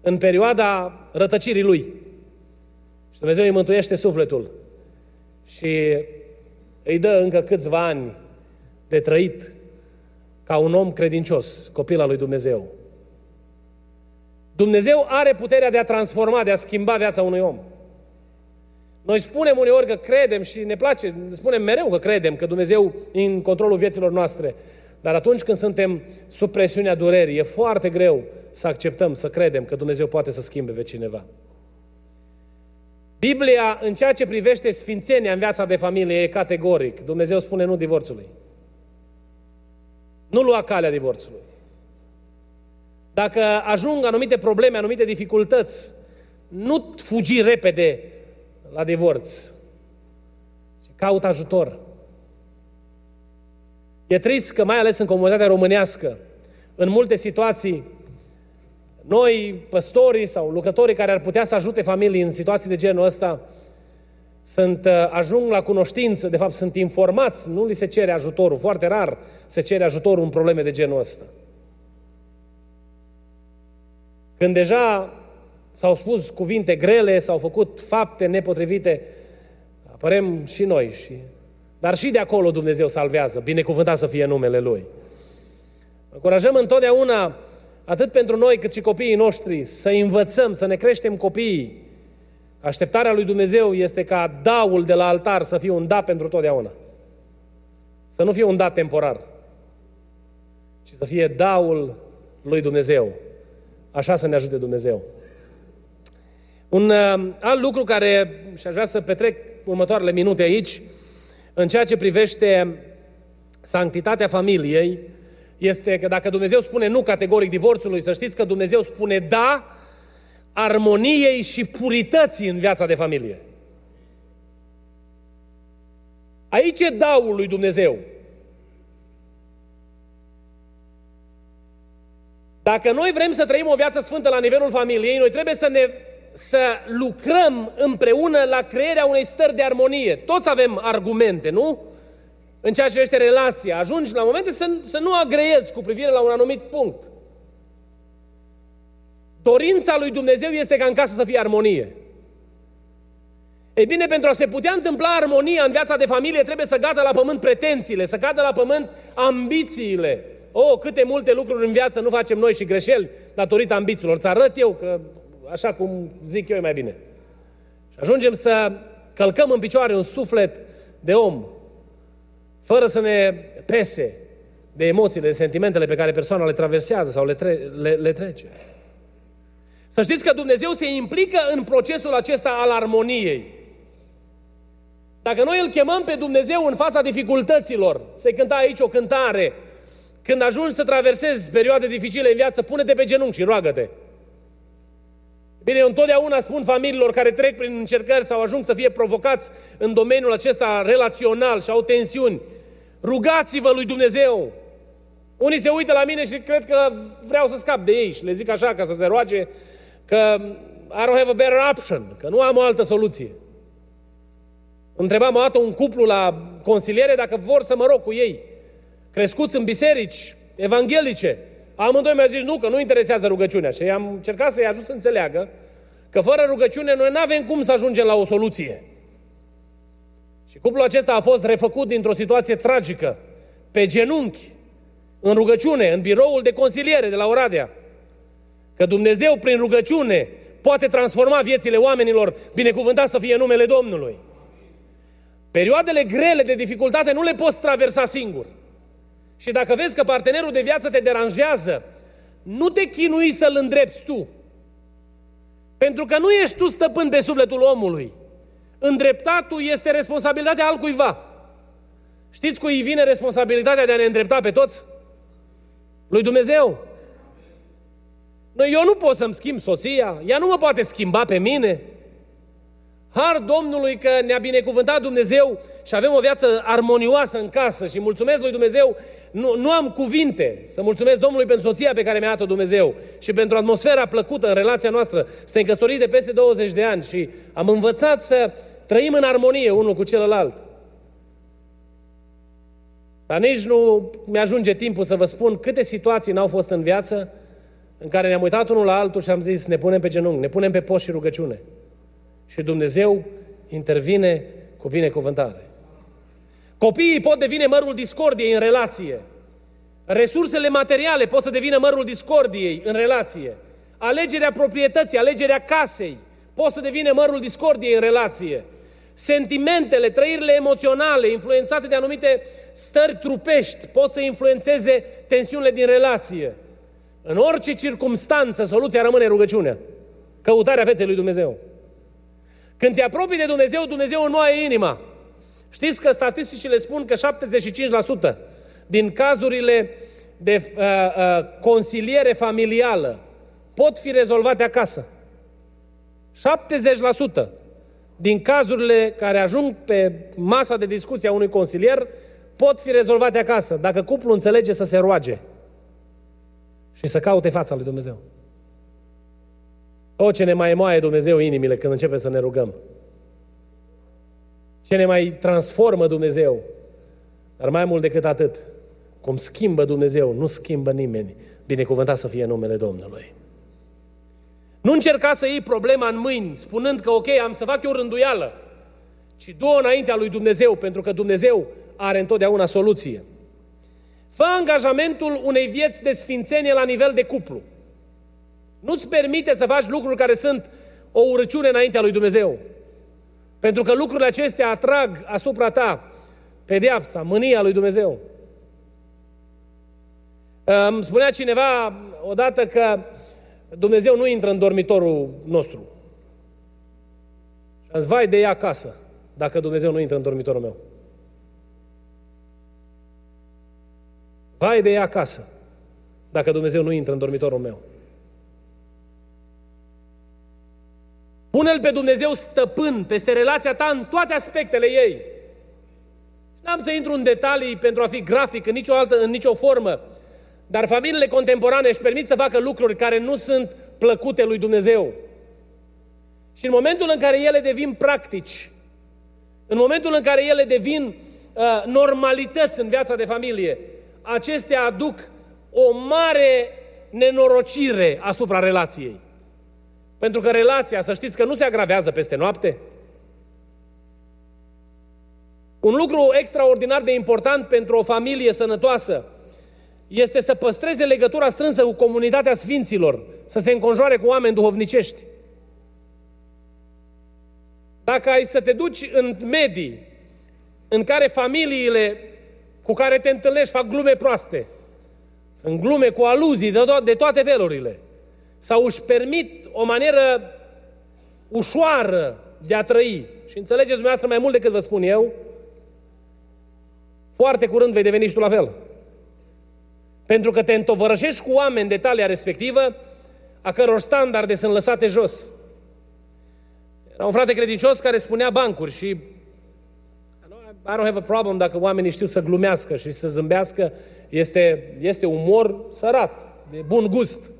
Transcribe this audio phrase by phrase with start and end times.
[0.00, 1.78] în perioada rătăcirii lui.
[3.10, 4.50] Și Dumnezeu îi mântuiește sufletul
[5.44, 5.96] și
[6.82, 8.16] îi dă încă câțiva ani
[8.88, 9.54] de trăit
[10.42, 12.79] ca un om credincios, copil al lui Dumnezeu.
[14.60, 17.58] Dumnezeu are puterea de a transforma, de a schimba viața unui om.
[19.02, 23.22] Noi spunem uneori că credem și ne place, spunem mereu că credem că Dumnezeu e
[23.22, 24.54] în controlul vieților noastre.
[25.00, 29.76] Dar atunci când suntem sub presiunea durerii, e foarte greu să acceptăm, să credem că
[29.76, 31.24] Dumnezeu poate să schimbe pe cineva.
[33.18, 37.04] Biblia, în ceea ce privește sfințenia în viața de familie, e categoric.
[37.04, 38.26] Dumnezeu spune nu divorțului.
[40.28, 41.40] Nu lua calea divorțului.
[43.14, 45.92] Dacă ajung anumite probleme, anumite dificultăți,
[46.48, 48.02] nu fugi repede
[48.72, 49.44] la divorț,
[50.82, 51.78] ci caut ajutor.
[54.06, 56.16] E trist că, mai ales în comunitatea românească,
[56.74, 57.84] în multe situații,
[59.06, 63.40] noi, păstorii sau lucrătorii care ar putea să ajute familii în situații de genul ăsta,
[64.44, 68.86] sunt, uh, ajung la cunoștință, de fapt sunt informați, nu li se cere ajutorul, foarte
[68.86, 71.24] rar se cere ajutorul în probleme de genul ăsta.
[74.40, 75.14] Când deja
[75.74, 79.02] s-au spus cuvinte grele, s-au făcut fapte nepotrivite,
[79.92, 80.92] apărem și noi.
[81.04, 81.12] Și...
[81.78, 84.84] Dar și de acolo Dumnezeu salvează, binecuvântat să fie numele Lui.
[86.12, 87.36] Încurajăm întotdeauna,
[87.84, 91.82] atât pentru noi cât și copiii noștri, să învățăm, să ne creștem copiii.
[92.60, 96.70] Așteptarea lui Dumnezeu este ca daul de la altar să fie un da pentru totdeauna.
[98.08, 99.20] Să nu fie un da temporar,
[100.82, 101.94] ci să fie daul
[102.42, 103.12] lui Dumnezeu.
[103.90, 105.02] Așa să ne ajute Dumnezeu.
[106.68, 110.80] Un uh, alt lucru care, și aș vrea să petrec următoarele minute aici,
[111.54, 112.76] în ceea ce privește
[113.62, 114.98] sanctitatea familiei,
[115.58, 119.76] este că dacă Dumnezeu spune nu categoric divorțului, să știți că Dumnezeu spune da
[120.52, 123.38] armoniei și purității în viața de familie.
[126.48, 127.98] Aici e daul lui Dumnezeu.
[132.70, 135.90] Dacă noi vrem să trăim o viață sfântă la nivelul familiei, noi trebuie să ne
[136.32, 140.16] să lucrăm împreună la crearea unei stări de armonie.
[140.16, 141.82] Toți avem argumente, nu?
[142.60, 143.78] În ceea ce este relația.
[143.78, 147.02] Ajungi la momente să, să nu agreiezi cu privire la un anumit punct.
[149.42, 151.94] Dorința lui Dumnezeu este ca în casă să fie armonie.
[153.74, 157.00] Ei bine, pentru a se putea întâmpla armonia în viața de familie, trebuie să gadă
[157.02, 162.10] la pământ pretențiile, să cadă la pământ ambițiile, Oh, câte multe lucruri în viață nu
[162.10, 164.18] facem noi și greșeli datorită ambițiilor.
[164.18, 165.00] Ți arăt eu că,
[165.50, 166.96] așa cum zic eu, e mai bine.
[167.92, 168.72] Și ajungem să
[169.14, 170.56] călcăm în picioare un suflet
[171.00, 171.44] de om,
[172.62, 173.30] fără să ne
[173.66, 174.14] pese
[174.72, 178.44] de emoțiile, de sentimentele pe care persoana le traversează sau le, tre- le, le trece.
[179.88, 183.44] Să știți că Dumnezeu se implică în procesul acesta al armoniei.
[185.22, 189.52] Dacă noi îl chemăm pe Dumnezeu în fața dificultăților, se cânta aici o cântare,
[190.22, 193.88] când ajungi să traversezi perioade dificile în viață, pune-te pe genunchi și roagă-te.
[195.64, 199.94] Bine, eu întotdeauna spun familiilor care trec prin încercări sau ajung să fie provocați în
[199.94, 202.40] domeniul acesta relațional și au tensiuni,
[203.02, 204.52] rugați-vă lui Dumnezeu.
[205.36, 206.92] Unii se uită la mine și cred că
[207.26, 209.48] vreau să scap de ei și le zic așa ca să se roage
[210.04, 210.38] că
[210.92, 213.30] I don't have a better option, că nu am o altă soluție.
[214.96, 218.49] Întrebam o dată un cuplu la consiliere dacă vor să mă rog cu ei
[219.12, 221.38] crescuți în biserici evanghelice.
[221.74, 223.70] Amândoi mi-au zis nu, că nu interesează rugăciunea.
[223.70, 225.48] Și am încercat să-i ajut să înțeleagă
[226.10, 228.82] că fără rugăciune noi nu avem cum să ajungem la o soluție.
[230.50, 233.18] Și cuplul acesta a fost refăcut dintr-o situație tragică,
[233.70, 234.52] pe genunchi,
[235.20, 237.70] în rugăciune, în biroul de consiliere de la Oradea.
[238.76, 240.28] Că Dumnezeu, prin rugăciune,
[240.60, 244.16] poate transforma viețile oamenilor, binecuvântat să fie numele Domnului.
[245.50, 248.46] Perioadele grele de dificultate nu le poți traversa singur.
[249.40, 251.82] Și dacă vezi că partenerul de viață te deranjează,
[252.42, 254.28] nu te chinui să-l îndrepți tu.
[255.78, 258.12] Pentru că nu ești tu stăpân pe sufletul omului.
[258.78, 261.18] Îndreptatul este responsabilitatea altcuiva.
[262.30, 264.84] Știți cui vine responsabilitatea de a ne îndrepta pe toți?
[266.08, 266.86] Lui Dumnezeu.
[268.56, 271.80] Eu nu pot să-mi schimb soția, ea nu mă poate schimba pe mine.
[273.12, 278.42] Har Domnului că ne-a binecuvântat Dumnezeu și avem o viață armonioasă în casă și mulțumesc
[278.42, 278.96] lui Dumnezeu,
[279.30, 283.32] nu, nu am cuvinte să mulțumesc Domnului pentru soția pe care mi-a dat-o Dumnezeu și
[283.32, 285.26] pentru atmosfera plăcută în relația noastră.
[285.44, 288.52] Suntem căsătoriți de peste 20 de ani și am învățat să
[288.86, 290.54] trăim în armonie unul cu celălalt.
[293.26, 297.32] Dar nici nu mi-ajunge timpul să vă spun câte situații n-au fost în viață
[297.98, 300.48] în care ne-am uitat unul la altul și am zis, ne punem pe genunchi, ne
[300.48, 301.60] punem pe post și rugăciune.
[302.50, 303.24] Și Dumnezeu
[303.68, 304.44] intervine
[304.76, 305.64] cu binecuvântare.
[306.78, 309.20] Copiii pot devine mărul discordiei în relație.
[310.04, 313.56] Resursele materiale pot să devină mărul discordiei în relație.
[313.98, 316.16] Alegerea proprietății, alegerea casei
[316.54, 318.64] pot să devină mărul discordiei în relație.
[319.14, 326.54] Sentimentele, trăirile emoționale influențate de anumite stări trupești pot să influențeze tensiunile din relație.
[327.22, 329.76] În orice circumstanță, soluția rămâne rugăciunea.
[330.42, 331.58] Căutarea feței lui Dumnezeu.
[332.80, 335.00] Când te apropii de Dumnezeu, Dumnezeu înmoaie inima.
[335.70, 337.14] Știți că statisticile spun că
[338.32, 338.36] 75%
[338.86, 339.90] din cazurile
[340.36, 343.18] de uh, uh, consiliere familială
[343.74, 345.06] pot fi rezolvate acasă.
[347.44, 347.48] 70%
[348.16, 352.06] din cazurile care ajung pe masa de discuție a unui consilier
[352.56, 355.38] pot fi rezolvate acasă, dacă cuplul înțelege să se roage
[356.92, 358.18] și să caute fața lui Dumnezeu.
[360.22, 362.74] O, ce ne mai moaie Dumnezeu inimile când începe să ne rugăm.
[364.86, 366.60] Ce ne mai transformă Dumnezeu.
[367.56, 368.56] Dar mai mult decât atât,
[369.20, 371.36] cum schimbă Dumnezeu, nu schimbă nimeni.
[371.66, 373.32] Binecuvântat să fie numele Domnului.
[374.80, 378.52] Nu încerca să iei problema în mâini, spunând că ok, am să fac eu rânduială,
[379.36, 383.22] ci du înaintea lui Dumnezeu, pentru că Dumnezeu are întotdeauna soluție.
[384.30, 387.60] Fă angajamentul unei vieți de sfințenie la nivel de cuplu.
[388.80, 390.70] Nu-ți permite să faci lucruri care sunt
[391.12, 392.58] o urăciune înaintea lui Dumnezeu.
[393.58, 396.12] Pentru că lucrurile acestea atrag asupra ta
[396.64, 398.18] pedeapsa, mânia lui Dumnezeu.
[400.64, 403.00] Îmi spunea cineva odată că
[403.78, 405.80] Dumnezeu nu intră în dormitorul nostru.
[407.94, 408.96] Și vai de ea acasă,
[409.34, 410.76] dacă Dumnezeu nu intră în dormitorul meu.
[414.58, 415.48] Vai de ea acasă,
[416.30, 417.78] dacă Dumnezeu nu intră în dormitorul meu.
[421.50, 425.22] Pune-L pe Dumnezeu stăpân peste relația ta în toate aspectele ei.
[426.62, 430.00] N-am să intru în detalii pentru a fi grafic în nicio altă, în nicio formă,
[430.66, 435.12] dar familiile contemporane își permit să facă lucruri care nu sunt plăcute lui Dumnezeu.
[436.54, 438.70] Și în momentul în care ele devin practici,
[439.66, 441.14] în momentul în care ele devin
[441.52, 443.78] uh, normalități în viața de familie,
[444.22, 445.30] acestea aduc
[445.72, 446.68] o mare
[447.10, 449.20] nenorocire asupra relației.
[450.20, 452.76] Pentru că relația, să știți că nu se agravează peste noapte.
[455.80, 459.24] Un lucru extraordinar de important pentru o familie sănătoasă
[460.08, 465.22] este să păstreze legătura strânsă cu comunitatea sfinților, să se înconjoare cu oameni duhovnicești.
[468.04, 470.06] Dacă ai să te duci în medii
[470.88, 472.16] în care familiile
[472.82, 474.66] cu care te întâlnești fac glume proaste,
[475.54, 477.98] sunt glume cu aluzii de, to- de toate felurile,
[478.60, 480.40] sau își permit o manieră
[481.48, 485.32] ușoară de a trăi, și înțelegeți dumneavoastră mai mult decât vă spun eu,
[487.34, 488.70] foarte curând vei deveni și tu la fel.
[490.26, 492.96] Pentru că te întovărășești cu oameni de talia respectivă,
[493.60, 495.46] a căror standarde sunt lăsate jos.
[497.14, 499.16] Era un frate credincios care spunea bancuri și
[500.86, 503.92] I don't have a problem dacă oamenii știu să glumească și să zâmbească.
[504.28, 507.52] Este, este umor sărat, de bun gust.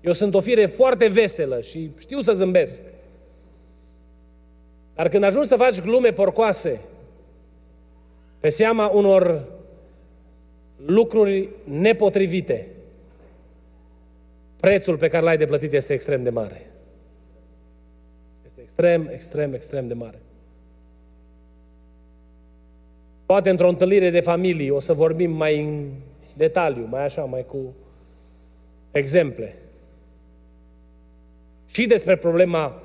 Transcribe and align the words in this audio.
Eu 0.00 0.12
sunt 0.12 0.34
o 0.34 0.40
fire 0.40 0.66
foarte 0.66 1.06
veselă 1.06 1.60
și 1.60 1.90
știu 1.98 2.20
să 2.20 2.32
zâmbesc. 2.32 2.82
Dar 4.94 5.08
când 5.08 5.24
ajungi 5.24 5.48
să 5.48 5.56
faci 5.56 5.80
glume 5.80 6.12
porcoase 6.12 6.80
pe 8.40 8.48
seama 8.48 8.88
unor 8.88 9.44
lucruri 10.86 11.48
nepotrivite, 11.64 12.68
prețul 14.60 14.96
pe 14.96 15.08
care 15.08 15.24
l-ai 15.24 15.38
de 15.38 15.44
plătit 15.44 15.72
este 15.72 15.92
extrem 15.92 16.22
de 16.22 16.30
mare. 16.30 16.70
Este 18.46 18.60
extrem, 18.60 19.08
extrem, 19.12 19.54
extrem 19.54 19.88
de 19.88 19.94
mare. 19.94 20.18
Poate 23.26 23.50
într-o 23.50 23.68
întâlnire 23.68 24.10
de 24.10 24.20
familie 24.20 24.70
o 24.70 24.80
să 24.80 24.92
vorbim 24.92 25.30
mai 25.30 25.60
în 25.60 25.90
detaliu, 26.36 26.86
mai 26.90 27.04
așa, 27.04 27.22
mai 27.24 27.44
cu 27.46 27.74
exemple. 28.90 29.54
Și 31.76 31.86
despre 31.86 32.16
problema 32.16 32.82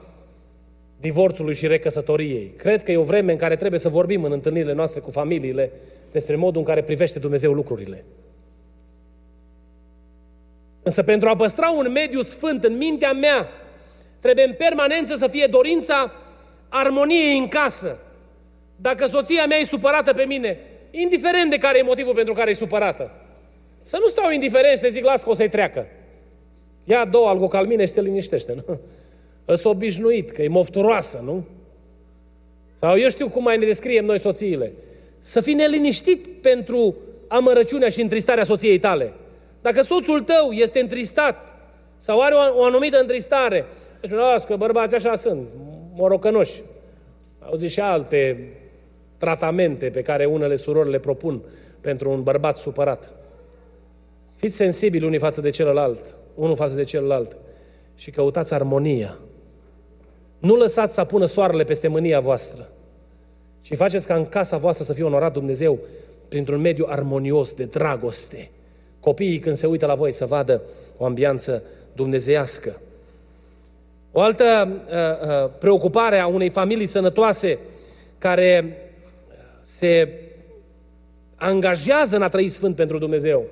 divorțului 0.99 1.53
și 1.53 1.67
recăsătoriei. 1.67 2.53
Cred 2.57 2.83
că 2.83 2.91
e 2.91 2.97
o 2.97 3.03
vreme 3.03 3.31
în 3.31 3.37
care 3.37 3.55
trebuie 3.55 3.79
să 3.79 3.89
vorbim 3.89 4.23
în 4.23 4.31
întâlnirile 4.31 4.73
noastre 4.73 4.99
cu 4.99 5.11
familiile 5.11 5.71
despre 6.11 6.35
modul 6.35 6.61
în 6.61 6.67
care 6.67 6.83
privește 6.83 7.19
Dumnezeu 7.19 7.53
lucrurile. 7.53 8.03
Însă 10.83 11.03
pentru 11.03 11.29
a 11.29 11.35
păstra 11.35 11.69
un 11.69 11.91
mediu 11.91 12.21
sfânt 12.21 12.63
în 12.63 12.77
mintea 12.77 13.13
mea, 13.13 13.49
trebuie 14.19 14.45
în 14.45 14.53
permanență 14.53 15.15
să 15.15 15.27
fie 15.27 15.47
dorința 15.49 16.11
armoniei 16.69 17.37
în 17.37 17.47
casă. 17.47 17.97
Dacă 18.75 19.05
soția 19.05 19.45
mea 19.45 19.57
e 19.57 19.63
supărată 19.65 20.13
pe 20.13 20.23
mine, 20.23 20.57
indiferent 20.91 21.49
de 21.49 21.57
care 21.57 21.77
e 21.77 21.81
motivul 21.83 22.13
pentru 22.13 22.33
care 22.33 22.49
e 22.49 22.53
supărată, 22.53 23.11
să 23.81 23.97
nu 24.01 24.07
stau 24.07 24.31
indiferent 24.31 24.77
și 24.77 24.83
să 24.83 24.89
zic, 24.91 25.03
las 25.03 25.23
că 25.23 25.29
o 25.29 25.33
să-i 25.33 25.49
treacă. 25.49 25.87
Ia 26.83 27.05
două 27.05 27.27
algocalmine 27.27 27.85
și 27.85 27.91
se 27.91 28.01
liniștește, 28.01 28.53
nu? 28.65 28.79
Îs 29.45 29.63
obișnuit, 29.63 30.31
că 30.31 30.41
e 30.41 30.47
mofturoasă, 30.47 31.21
nu? 31.23 31.43
Sau 32.73 32.97
eu 32.97 33.09
știu 33.09 33.29
cum 33.29 33.43
mai 33.43 33.57
ne 33.57 33.65
descriem 33.65 34.05
noi 34.05 34.19
soțiile. 34.19 34.73
Să 35.19 35.41
fii 35.41 35.53
neliniștit 35.53 36.27
pentru 36.41 36.95
amărăciunea 37.27 37.89
și 37.89 38.01
întristarea 38.01 38.43
soției 38.43 38.79
tale. 38.79 39.13
Dacă 39.61 39.81
soțul 39.81 40.21
tău 40.21 40.51
este 40.51 40.79
întristat 40.79 41.55
sau 41.97 42.19
are 42.19 42.33
o, 42.33 42.59
o 42.59 42.63
anumită 42.63 42.99
întristare, 42.99 43.65
deci 44.01 44.11
las 44.11 44.43
că 44.45 44.55
bărbații 44.55 44.97
așa 44.97 45.15
sunt, 45.15 45.47
morocănoși. 45.93 46.61
Au 47.39 47.55
zis 47.55 47.71
și 47.71 47.79
alte 47.79 48.49
tratamente 49.17 49.89
pe 49.89 50.01
care 50.01 50.25
unele 50.25 50.55
surori 50.55 50.89
le 50.89 50.99
propun 50.99 51.41
pentru 51.81 52.09
un 52.11 52.23
bărbat 52.23 52.57
supărat. 52.57 53.13
Fiți 54.35 54.55
sensibili 54.55 55.05
unii 55.05 55.19
față 55.19 55.41
de 55.41 55.49
celălalt, 55.49 56.15
unul 56.35 56.55
față 56.55 56.75
de 56.75 56.83
celălalt 56.83 57.37
și 57.95 58.11
căutați 58.11 58.53
armonia. 58.53 59.17
Nu 60.39 60.55
lăsați 60.55 60.93
să 60.93 61.01
apună 61.01 61.25
soarele 61.25 61.63
peste 61.63 61.87
mânia 61.87 62.19
voastră, 62.19 62.69
ci 63.61 63.75
faceți 63.75 64.07
ca 64.07 64.15
în 64.15 64.25
casa 64.25 64.57
voastră 64.57 64.83
să 64.83 64.93
fie 64.93 65.03
onorat 65.03 65.33
Dumnezeu 65.33 65.79
printr-un 66.29 66.61
mediu 66.61 66.85
armonios 66.89 67.53
de 67.53 67.65
dragoste. 67.65 68.49
Copiii 68.99 69.39
când 69.39 69.57
se 69.57 69.67
uită 69.67 69.85
la 69.85 69.95
voi 69.95 70.11
să 70.11 70.25
vadă 70.25 70.61
o 70.97 71.05
ambianță 71.05 71.63
dumnezeiască. 71.93 72.81
O 74.11 74.21
altă 74.21 74.43
uh, 74.87 75.27
uh, 75.27 75.51
preocupare 75.59 76.19
a 76.19 76.27
unei 76.27 76.49
familii 76.49 76.85
sănătoase 76.85 77.59
care 78.17 78.77
se 79.61 80.19
angajează 81.35 82.15
în 82.15 82.21
a 82.21 82.29
trăi 82.29 82.47
sfânt 82.47 82.75
pentru 82.75 82.97
Dumnezeu 82.97 83.45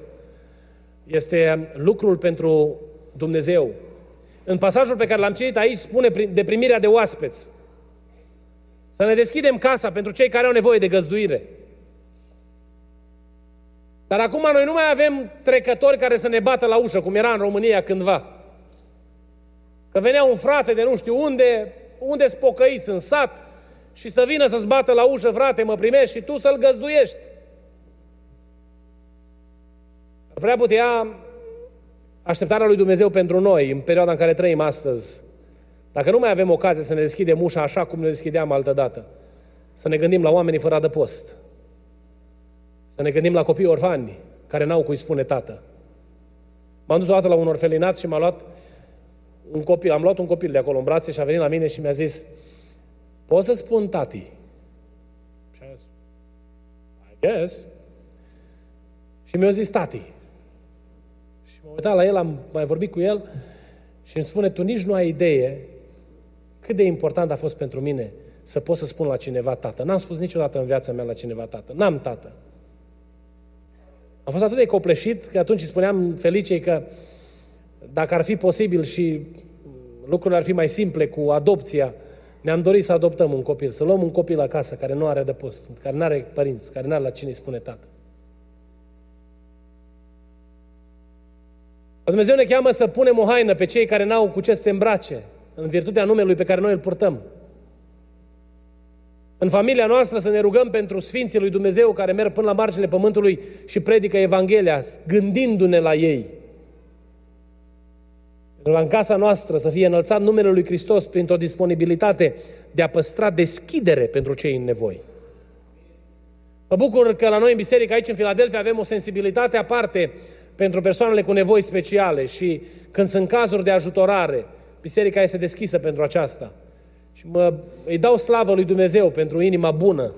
este 1.09 1.69
lucrul 1.73 2.17
pentru 2.17 2.81
Dumnezeu. 3.17 3.69
În 4.43 4.57
pasajul 4.57 4.95
pe 4.95 5.05
care 5.05 5.19
l-am 5.19 5.33
citit 5.33 5.57
aici 5.57 5.77
spune 5.77 6.07
de 6.07 6.43
primirea 6.43 6.79
de 6.79 6.87
oaspeți. 6.87 7.47
Să 8.95 9.05
ne 9.05 9.13
deschidem 9.13 9.57
casa 9.57 9.91
pentru 9.91 10.11
cei 10.11 10.29
care 10.29 10.45
au 10.45 10.51
nevoie 10.51 10.79
de 10.79 10.87
găzduire. 10.87 11.41
Dar 14.07 14.19
acum 14.19 14.49
noi 14.53 14.65
nu 14.65 14.73
mai 14.73 14.91
avem 14.91 15.31
trecători 15.41 15.97
care 15.97 16.17
să 16.17 16.27
ne 16.27 16.39
bată 16.39 16.65
la 16.65 16.77
ușă, 16.77 17.01
cum 17.01 17.15
era 17.15 17.31
în 17.31 17.39
România 17.39 17.83
cândva. 17.83 18.25
Că 19.91 19.99
venea 19.99 20.23
un 20.23 20.35
frate 20.35 20.73
de 20.73 20.83
nu 20.83 20.95
știu 20.95 21.21
unde, 21.21 21.73
unde 21.99 22.27
spocăiți 22.27 22.89
în 22.89 22.99
sat 22.99 23.43
și 23.93 24.09
să 24.09 24.23
vină 24.27 24.45
să-ți 24.45 24.65
bată 24.65 24.91
la 24.91 25.03
ușă, 25.03 25.31
frate, 25.31 25.63
mă 25.63 25.75
primești 25.75 26.17
și 26.17 26.23
tu 26.23 26.37
să-l 26.37 26.57
găzduiești. 26.57 27.17
Prea 30.39 30.55
putea 30.55 31.07
așteptarea 32.23 32.67
lui 32.67 32.75
Dumnezeu 32.75 33.09
pentru 33.09 33.39
noi 33.39 33.71
în 33.71 33.79
perioada 33.79 34.11
în 34.11 34.17
care 34.17 34.33
trăim 34.33 34.59
astăzi. 34.59 35.21
Dacă 35.91 36.11
nu 36.11 36.19
mai 36.19 36.29
avem 36.29 36.49
ocazie 36.49 36.83
să 36.83 36.93
ne 36.93 37.01
deschidem 37.01 37.41
ușa 37.41 37.61
așa 37.61 37.85
cum 37.85 37.99
ne 37.99 38.07
deschideam 38.07 38.51
altă 38.51 38.73
dată, 38.73 39.05
să 39.73 39.87
ne 39.87 39.97
gândim 39.97 40.21
la 40.21 40.29
oamenii 40.29 40.59
fără 40.59 40.75
adăpost, 40.75 41.35
să 42.95 43.01
ne 43.01 43.11
gândim 43.11 43.33
la 43.33 43.43
copii 43.43 43.65
orfani 43.65 44.17
care 44.47 44.63
n-au 44.63 44.83
cui 44.83 44.95
spune 44.95 45.23
tată. 45.23 45.61
M-am 46.85 46.99
dus 46.99 47.07
o 47.07 47.13
dată 47.13 47.27
la 47.27 47.35
un 47.35 47.47
orfelinat 47.47 47.97
și 47.97 48.07
m-a 48.07 48.17
luat 48.17 48.41
un 49.51 49.63
copil, 49.63 49.91
am 49.91 50.01
luat 50.01 50.17
un 50.17 50.25
copil 50.25 50.51
de 50.51 50.57
acolo 50.57 50.77
în 50.77 50.83
brațe 50.83 51.11
și 51.11 51.19
a 51.19 51.23
venit 51.23 51.39
la 51.39 51.47
mine 51.47 51.67
și 51.67 51.81
mi-a 51.81 51.91
zis 51.91 52.23
Poți 53.25 53.45
să 53.45 53.53
spun 53.53 53.87
tati? 53.87 54.31
Și 55.51 55.61
a 55.61 55.75
zis, 55.75 55.85
I 57.11 57.17
guess. 57.19 57.65
Și 59.23 59.35
mi-a 59.37 59.49
zis 59.49 59.69
tati. 59.69 60.01
Și 61.79 61.85
m-am 61.85 61.97
uitat 61.97 62.13
la 62.13 62.19
el, 62.19 62.27
am 62.27 62.39
mai 62.53 62.65
vorbit 62.65 62.91
cu 62.91 62.99
el 62.99 63.29
și 64.03 64.15
îmi 64.15 64.25
spune, 64.25 64.49
tu 64.49 64.63
nici 64.63 64.85
nu 64.85 64.93
ai 64.93 65.07
idee 65.07 65.57
cât 66.59 66.75
de 66.75 66.83
important 66.83 67.31
a 67.31 67.35
fost 67.35 67.57
pentru 67.57 67.81
mine 67.81 68.11
să 68.43 68.59
pot 68.59 68.77
să 68.77 68.85
spun 68.85 69.07
la 69.07 69.15
cineva 69.15 69.55
tată. 69.55 69.83
N-am 69.83 69.97
spus 69.97 70.17
niciodată 70.17 70.59
în 70.59 70.65
viața 70.65 70.91
mea 70.91 71.03
la 71.03 71.13
cineva 71.13 71.45
tată. 71.45 71.73
N-am 71.75 71.99
tată. 71.99 72.31
Am 74.23 74.31
fost 74.31 74.43
atât 74.43 74.57
de 74.57 74.65
copleșit 74.65 75.25
că 75.25 75.39
atunci 75.39 75.61
îi 75.61 75.67
spuneam 75.67 76.13
Felicei 76.13 76.59
că 76.59 76.83
dacă 77.93 78.13
ar 78.13 78.23
fi 78.23 78.35
posibil 78.35 78.83
și 78.83 79.21
lucrurile 80.05 80.39
ar 80.39 80.45
fi 80.45 80.51
mai 80.51 80.69
simple 80.69 81.07
cu 81.07 81.29
adopția, 81.29 81.93
ne-am 82.41 82.61
dorit 82.61 82.83
să 82.83 82.91
adoptăm 82.91 83.33
un 83.33 83.41
copil, 83.41 83.71
să 83.71 83.83
luăm 83.83 84.01
un 84.01 84.11
copil 84.11 84.39
acasă 84.39 84.75
care 84.75 84.93
nu 84.93 85.05
are 85.05 85.19
adăpost, 85.19 85.69
care 85.81 85.95
nu 85.95 86.03
are 86.03 86.27
părinți, 86.33 86.71
care 86.71 86.87
nu 86.87 86.93
are 86.93 87.03
la 87.03 87.09
cine 87.09 87.29
îi 87.29 87.35
spune 87.35 87.57
tată. 87.57 87.88
Dumnezeu 92.09 92.35
ne 92.35 92.43
cheamă 92.43 92.71
să 92.71 92.87
punem 92.87 93.19
o 93.19 93.25
haină 93.25 93.55
pe 93.55 93.65
cei 93.65 93.85
care 93.85 94.05
n-au 94.05 94.29
cu 94.29 94.41
ce 94.41 94.53
să 94.53 94.61
se 94.61 94.69
îmbrace, 94.69 95.23
în 95.55 95.67
virtutea 95.67 96.03
numelui 96.03 96.35
pe 96.35 96.43
care 96.43 96.61
noi 96.61 96.71
îl 96.71 96.77
purtăm. 96.77 97.21
În 99.37 99.49
familia 99.49 99.85
noastră 99.85 100.19
să 100.19 100.29
ne 100.29 100.39
rugăm 100.39 100.69
pentru 100.69 100.99
Sfinții 100.99 101.39
lui 101.39 101.49
Dumnezeu 101.49 101.91
care 101.91 102.11
merg 102.11 102.33
până 102.33 102.47
la 102.47 102.53
marginile 102.53 102.87
pământului 102.87 103.39
și 103.65 103.79
predică 103.79 104.17
Evanghelia, 104.17 104.83
gândindu-ne 105.07 105.79
la 105.79 105.95
ei. 105.95 106.25
Pentru 108.53 108.73
ca 108.73 108.79
în 108.79 108.87
casa 108.87 109.15
noastră 109.15 109.57
să 109.57 109.69
fie 109.69 109.85
înălțat 109.85 110.21
numele 110.21 110.49
lui 110.49 110.65
Hristos 110.65 111.05
printr-o 111.05 111.37
disponibilitate 111.37 112.35
de 112.71 112.81
a 112.81 112.89
păstra 112.89 113.29
deschidere 113.29 114.01
pentru 114.01 114.33
cei 114.33 114.55
în 114.55 114.63
nevoi. 114.63 114.99
Mă 116.69 116.75
bucur 116.75 117.15
că 117.15 117.29
la 117.29 117.37
noi 117.37 117.51
în 117.51 117.57
biserică, 117.57 117.93
aici 117.93 118.07
în 118.07 118.15
Filadelfia, 118.15 118.59
avem 118.59 118.79
o 118.79 118.83
sensibilitate 118.83 119.57
aparte 119.57 120.11
pentru 120.59 120.81
persoanele 120.81 121.21
cu 121.21 121.31
nevoi 121.31 121.61
speciale 121.61 122.25
și 122.25 122.61
când 122.91 123.07
sunt 123.07 123.27
cazuri 123.27 123.63
de 123.63 123.71
ajutorare, 123.71 124.45
biserica 124.81 125.21
este 125.21 125.37
deschisă 125.37 125.77
pentru 125.77 126.03
aceasta. 126.03 126.51
Și 127.13 127.25
mă, 127.31 127.53
îi 127.85 127.97
dau 127.97 128.17
slavă 128.17 128.53
lui 128.53 128.63
Dumnezeu 128.63 129.09
pentru 129.09 129.41
inima 129.41 129.71
bună 129.71 130.13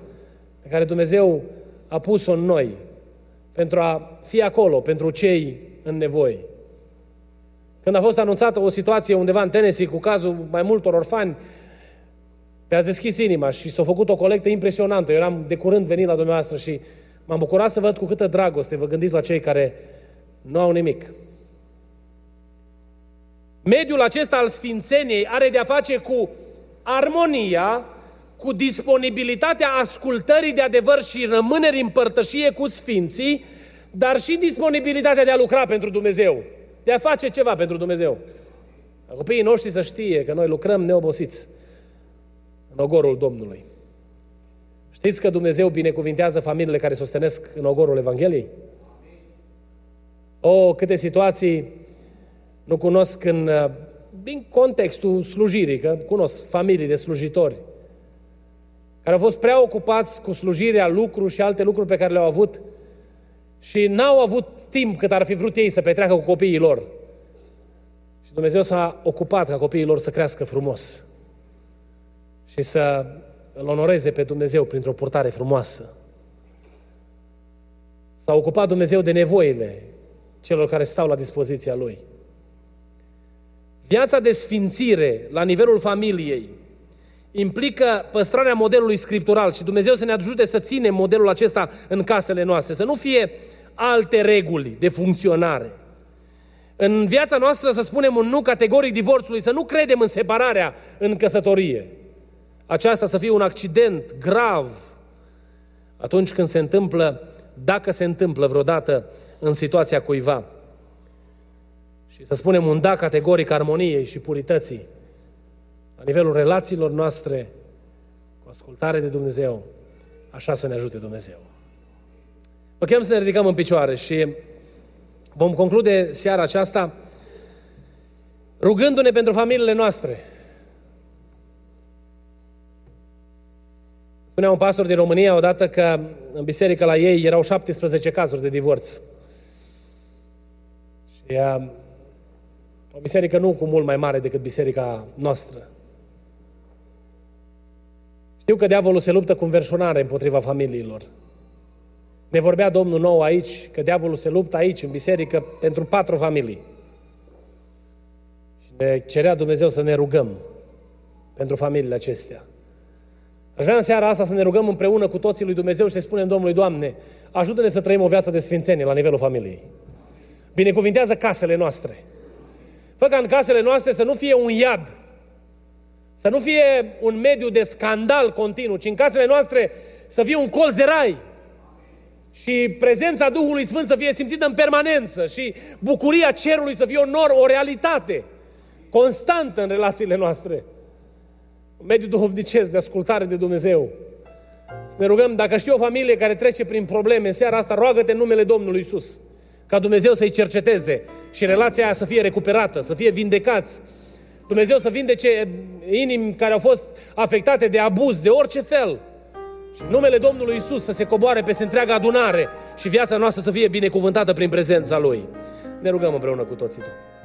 pe 0.62 0.70
care 0.70 0.84
Dumnezeu 0.84 1.42
a 1.88 2.00
pus-o 2.00 2.32
în 2.32 2.40
noi, 2.40 2.70
pentru 3.52 3.80
a 3.80 4.20
fi 4.26 4.42
acolo, 4.42 4.80
pentru 4.80 5.10
cei 5.10 5.60
în 5.84 5.98
nevoi. 5.98 6.38
Când 7.84 7.96
a 7.96 8.02
fost 8.02 8.20
anunțată 8.20 8.60
o 8.60 8.70
situație 8.70 9.16
undeva 9.16 9.42
în 9.42 9.50
Tennessee 9.50 9.88
cu 9.88 9.98
cazul 9.98 10.36
mai 10.52 10.62
multor 10.62 10.94
orfani, 10.94 11.36
mi-a 12.70 12.82
deschis 12.82 13.18
inima 13.18 13.50
și 13.50 13.70
s-a 13.70 13.84
făcut 13.84 14.10
o 14.10 14.16
colectă 14.16 14.50
impresionantă. 14.50 15.12
Eu 15.12 15.18
eram 15.18 15.46
de 15.48 15.56
curând 15.56 15.86
venit 15.86 16.06
la 16.06 16.16
dumneavoastră 16.16 16.58
și 16.58 16.80
m-am 17.26 17.40
bucurat 17.40 17.72
să 17.72 17.80
văd 17.80 17.98
cu 17.98 18.06
câtă 18.06 18.28
dragoste 18.28 18.78
vă 18.78 18.88
gândiți 18.88 19.14
la 19.14 19.22
cei 19.22 19.40
care 19.40 19.74
nu 20.42 20.60
au 20.60 20.72
nimic. 20.72 21.06
Mediul 23.64 24.02
acesta 24.02 24.38
al 24.38 24.50
sfințeniei 24.50 25.28
are 25.28 25.50
de-a 25.50 25.64
face 25.64 25.98
cu 25.98 26.30
armonia, 26.84 27.86
cu 28.36 28.54
disponibilitatea 28.54 29.70
ascultării 29.70 30.54
de 30.54 30.62
adevăr 30.62 31.04
și 31.04 31.26
rămâneri 31.26 31.82
în 31.82 31.90
părtășie 31.90 32.52
cu 32.52 32.68
sfinții, 32.68 33.46
dar 33.92 34.20
și 34.20 34.38
disponibilitatea 34.38 35.24
de 35.24 35.32
a 35.32 35.38
lucra 35.38 35.66
pentru 35.66 35.90
Dumnezeu, 35.90 36.44
de 36.84 36.92
a 36.92 36.98
face 36.98 37.28
ceva 37.28 37.56
pentru 37.56 37.78
Dumnezeu. 37.78 38.18
Copiii 39.16 39.42
noștri 39.42 39.72
să 39.72 39.82
știe 39.82 40.26
că 40.26 40.34
noi 40.34 40.48
lucrăm 40.48 40.84
neobosiți 40.84 41.48
în 42.76 42.84
ogorul 42.84 43.18
Domnului. 43.18 43.66
Știți 44.92 45.22
că 45.22 45.30
Dumnezeu 45.30 45.70
binecuvintează 45.70 46.40
familiile 46.40 46.78
care 46.78 46.94
sostenesc 46.94 47.52
în 47.56 47.66
ogorul 47.66 47.98
Evangheliei? 47.98 48.48
O, 50.42 50.74
câte 50.74 50.96
situații 50.96 51.70
nu 52.64 52.78
cunosc 52.78 53.24
în, 53.24 53.48
uh, 53.48 53.70
din 54.24 54.46
contextul 54.50 55.24
slujirii, 55.24 55.80
că 55.80 55.98
cunosc 56.08 56.50
familii 56.50 56.88
de 56.88 56.96
slujitori 56.96 57.56
care 59.04 59.16
au 59.16 59.22
fost 59.22 59.38
prea 59.38 59.62
ocupați 59.62 60.22
cu 60.22 60.32
slujirea, 60.32 60.88
lucru 60.88 61.28
și 61.28 61.42
alte 61.42 61.64
lucruri 61.64 61.88
pe 61.88 61.98
care 61.98 62.14
le-au 62.14 62.26
avut 62.26 62.62
și 63.60 63.88
n-au 63.88 64.20
avut 64.20 64.48
timp 64.70 64.98
cât 64.98 65.12
ar 65.12 65.26
fi 65.26 65.34
vrut 65.34 65.56
ei 65.56 65.70
să 65.70 65.82
petreacă 65.82 66.14
cu 66.14 66.20
copiii 66.20 66.58
lor. 66.58 66.84
Și 68.26 68.34
Dumnezeu 68.34 68.62
s-a 68.62 69.02
ocupat 69.04 69.48
ca 69.48 69.58
copiii 69.58 69.86
lor 69.86 70.00
să 70.00 70.10
crească 70.10 70.44
frumos 70.44 71.06
și 72.46 72.62
să 72.62 73.06
îl 73.54 73.68
onoreze 73.68 74.12
pe 74.12 74.24
Dumnezeu 74.24 74.64
printr-o 74.64 74.94
purtare 74.94 75.30
frumoasă. 75.30 75.94
S-a 78.16 78.34
ocupat 78.34 78.68
Dumnezeu 78.68 79.02
de 79.02 79.12
nevoile 79.12 79.82
celor 80.42 80.70
care 80.70 80.84
stau 80.84 81.08
la 81.08 81.16
dispoziția 81.16 81.76
Lui. 81.76 81.98
Viața 83.88 84.20
de 84.20 84.32
sfințire 84.32 85.28
la 85.32 85.44
nivelul 85.44 85.80
familiei 85.80 86.50
implică 87.32 88.06
păstrarea 88.12 88.54
modelului 88.54 88.96
scriptural 88.96 89.54
și 89.54 89.64
Dumnezeu 89.64 89.94
să 89.94 90.06
ne 90.06 90.12
ajute 90.12 90.46
să 90.46 90.60
ținem 90.60 90.94
modelul 90.94 91.30
acesta 91.30 91.70
în 91.88 92.04
casele 92.04 92.44
noastre, 92.44 92.74
să 92.74 92.84
nu 92.84 92.96
fie 92.96 93.32
alte 93.74 94.22
reguli 94.22 94.76
de 94.80 94.90
funcționare. 94.90 95.72
În 96.76 97.06
viața 97.06 97.38
noastră 97.38 97.72
să 97.72 97.82
spunem 97.82 98.16
un 98.16 98.28
nu 98.28 98.42
categoric 98.42 98.94
divorțului, 98.94 99.42
să 99.42 99.52
nu 99.52 99.64
credem 99.64 100.00
în 100.00 100.08
separarea 100.08 100.74
în 100.98 101.16
căsătorie. 101.16 101.88
Aceasta 102.66 103.06
să 103.06 103.18
fie 103.18 103.30
un 103.30 103.42
accident 103.42 104.04
grav 104.20 104.68
atunci 105.98 106.34
când 106.34 106.48
se 106.48 106.60
întâmplă, 106.60 107.28
dacă 107.64 107.92
se 107.92 108.04
întâmplă 108.04 108.48
vreodată 108.48 109.06
în 109.40 109.54
situația 109.54 110.02
cuiva. 110.02 110.44
Și 112.08 112.22
și 112.22 112.28
să 112.28 112.36
spunem 112.36 112.66
un 112.66 112.82
da 112.82 112.96
categoric 112.96 113.52
armoniei 113.52 114.06
și 114.06 114.20
purității 114.20 114.82
la 115.98 116.04
nivelul 116.06 116.34
relațiilor 116.34 116.92
noastre 116.92 117.50
cu 118.44 118.50
ascultare 118.50 119.00
de 119.00 119.08
Dumnezeu, 119.08 119.64
așa 120.30 120.54
să 120.54 120.68
ne 120.68 120.74
ajute 120.74 120.98
Dumnezeu. 120.98 121.38
Vă 122.78 122.86
chem 122.86 123.02
să 123.02 123.14
ne 123.14 123.20
ridicăm 123.20 123.46
în 123.46 123.54
picioare 123.54 123.96
și 123.96 124.28
vom 125.34 125.54
conclude 125.54 126.12
seara 126.12 126.42
aceasta 126.42 126.94
rugându-ne 128.60 129.12
pentru 129.12 129.34
familiile 129.34 129.74
noastre. 129.74 130.20
Spunea 134.32 134.52
un 134.52 134.58
pastor 134.58 134.86
din 134.86 134.96
România 134.96 135.36
odată 135.36 135.70
că 135.70 136.00
în 136.34 136.44
biserică 136.44 136.86
la 136.86 136.98
ei 136.98 137.24
erau 137.24 137.42
17 137.42 138.12
cazuri 138.12 138.42
de 138.42 138.50
divorț. 138.50 139.00
Și 141.16 141.38
uh, 141.38 141.64
o 142.92 143.00
biserică 143.00 143.38
nu 143.38 143.52
cu 143.52 143.66
mult 143.66 143.86
mai 143.86 143.98
mare 143.98 144.20
decât 144.20 144.42
biserica 144.42 145.06
noastră. 145.14 145.68
Știu 148.40 148.56
că 148.56 148.68
diavolul 148.68 149.00
se 149.00 149.12
luptă 149.12 149.36
cu 149.36 149.44
înverșunare 149.44 150.02
împotriva 150.02 150.40
familiilor. 150.40 151.02
Ne 152.30 152.40
vorbea 152.40 152.70
Domnul 152.70 153.00
nou 153.00 153.22
aici 153.22 153.70
că 153.72 153.82
diavolul 153.82 154.16
se 154.16 154.30
luptă 154.30 154.58
aici, 154.58 154.84
în 154.84 154.90
biserică, 154.90 155.46
pentru 155.60 155.86
patru 155.86 156.16
familii. 156.16 156.60
Și 158.64 158.70
ne 158.78 159.04
cerea 159.08 159.36
Dumnezeu 159.36 159.70
să 159.70 159.82
ne 159.82 159.94
rugăm 159.94 160.28
pentru 161.34 161.56
familiile 161.56 161.96
acestea. 161.96 162.44
Aș 163.62 163.68
vrea 163.68 163.80
în 163.80 163.86
seara 163.86 164.08
asta 164.08 164.26
să 164.26 164.34
ne 164.34 164.42
rugăm 164.42 164.68
împreună 164.68 165.08
cu 165.08 165.18
toții 165.18 165.46
lui 165.46 165.54
Dumnezeu 165.54 165.88
și 165.88 165.94
să 165.94 166.00
spunem 166.00 166.28
Domnului, 166.28 166.54
Doamne, 166.54 166.96
ajută-ne 167.32 167.70
să 167.70 167.82
trăim 167.82 168.02
o 168.02 168.08
viață 168.08 168.32
de 168.32 168.40
sfințenie 168.40 168.86
la 168.86 168.94
nivelul 168.94 169.18
familiei. 169.18 169.60
Binecuvintează 170.54 171.16
casele 171.16 171.56
noastre. 171.56 172.04
Fă 172.98 173.08
ca 173.08 173.18
în 173.18 173.28
casele 173.28 173.62
noastre 173.62 173.92
să 173.92 174.04
nu 174.04 174.14
fie 174.14 174.34
un 174.34 174.50
iad, 174.50 174.90
să 176.16 176.30
nu 176.30 176.40
fie 176.40 176.96
un 177.02 177.20
mediu 177.20 177.50
de 177.50 177.64
scandal 177.64 178.32
continuu, 178.32 178.76
ci 178.76 178.86
în 178.86 178.96
casele 178.96 179.26
noastre 179.26 179.72
să 180.08 180.24
fie 180.24 180.36
un 180.36 180.50
colț 180.50 180.76
de 180.76 180.84
rai. 180.84 181.18
Și 182.32 182.76
prezența 182.80 183.30
Duhului 183.30 183.66
Sfânt 183.66 183.88
să 183.88 183.96
fie 183.96 184.14
simțită 184.14 184.46
în 184.46 184.54
permanență 184.54 185.26
și 185.26 185.54
bucuria 185.80 186.32
cerului 186.32 186.76
să 186.76 186.86
fie 186.86 186.98
o 186.98 187.06
nor, 187.06 187.34
o 187.42 187.46
realitate 187.46 188.24
constantă 188.90 189.62
în 189.62 189.68
relațiile 189.68 190.16
noastre. 190.16 190.64
Un 191.82 191.88
mediu 191.88 192.08
duhovnicesc 192.08 192.72
de 192.72 192.78
ascultare 192.78 193.26
de 193.26 193.36
Dumnezeu. 193.36 193.90
Să 194.90 194.96
ne 195.00 195.06
rugăm, 195.06 195.36
dacă 195.36 195.58
știi 195.58 195.72
o 195.72 195.78
familie 195.78 196.16
care 196.16 196.36
trece 196.36 196.66
prin 196.66 196.86
probleme 196.86 197.28
în 197.28 197.34
seara 197.34 197.58
asta, 197.58 197.74
roagă-te 197.74 198.12
în 198.12 198.18
numele 198.18 198.44
Domnului 198.44 198.80
Isus 198.80 199.20
ca 199.66 199.80
Dumnezeu 199.80 200.14
să-i 200.14 200.30
cerceteze 200.30 201.02
și 201.32 201.46
relația 201.46 201.84
aia 201.84 201.94
să 201.94 202.06
fie 202.06 202.22
recuperată, 202.22 202.82
să 202.82 202.94
fie 202.94 203.10
vindecați. 203.10 203.82
Dumnezeu 204.48 204.78
să 204.78 204.90
vindece 204.90 205.48
inimi 205.90 206.34
care 206.34 206.54
au 206.54 206.60
fost 206.60 206.90
afectate 207.16 207.68
de 207.68 207.80
abuz, 207.80 208.20
de 208.20 208.30
orice 208.30 208.62
fel. 208.62 209.00
Și 209.76 209.82
numele 209.90 210.18
Domnului 210.18 210.56
Isus 210.56 210.84
să 210.84 210.92
se 210.92 211.04
coboare 211.04 211.42
peste 211.42 211.64
întreaga 211.64 211.94
adunare 211.94 212.48
și 212.78 212.90
viața 212.90 213.18
noastră 213.18 213.42
să 213.42 213.52
fie 213.52 213.68
binecuvântată 213.68 214.34
prin 214.34 214.50
prezența 214.50 214.98
Lui. 214.98 215.24
Ne 215.82 215.90
rugăm 215.90 216.14
împreună 216.14 216.42
cu 216.42 216.54
toții, 216.54 216.82
Domnule. 216.82 217.21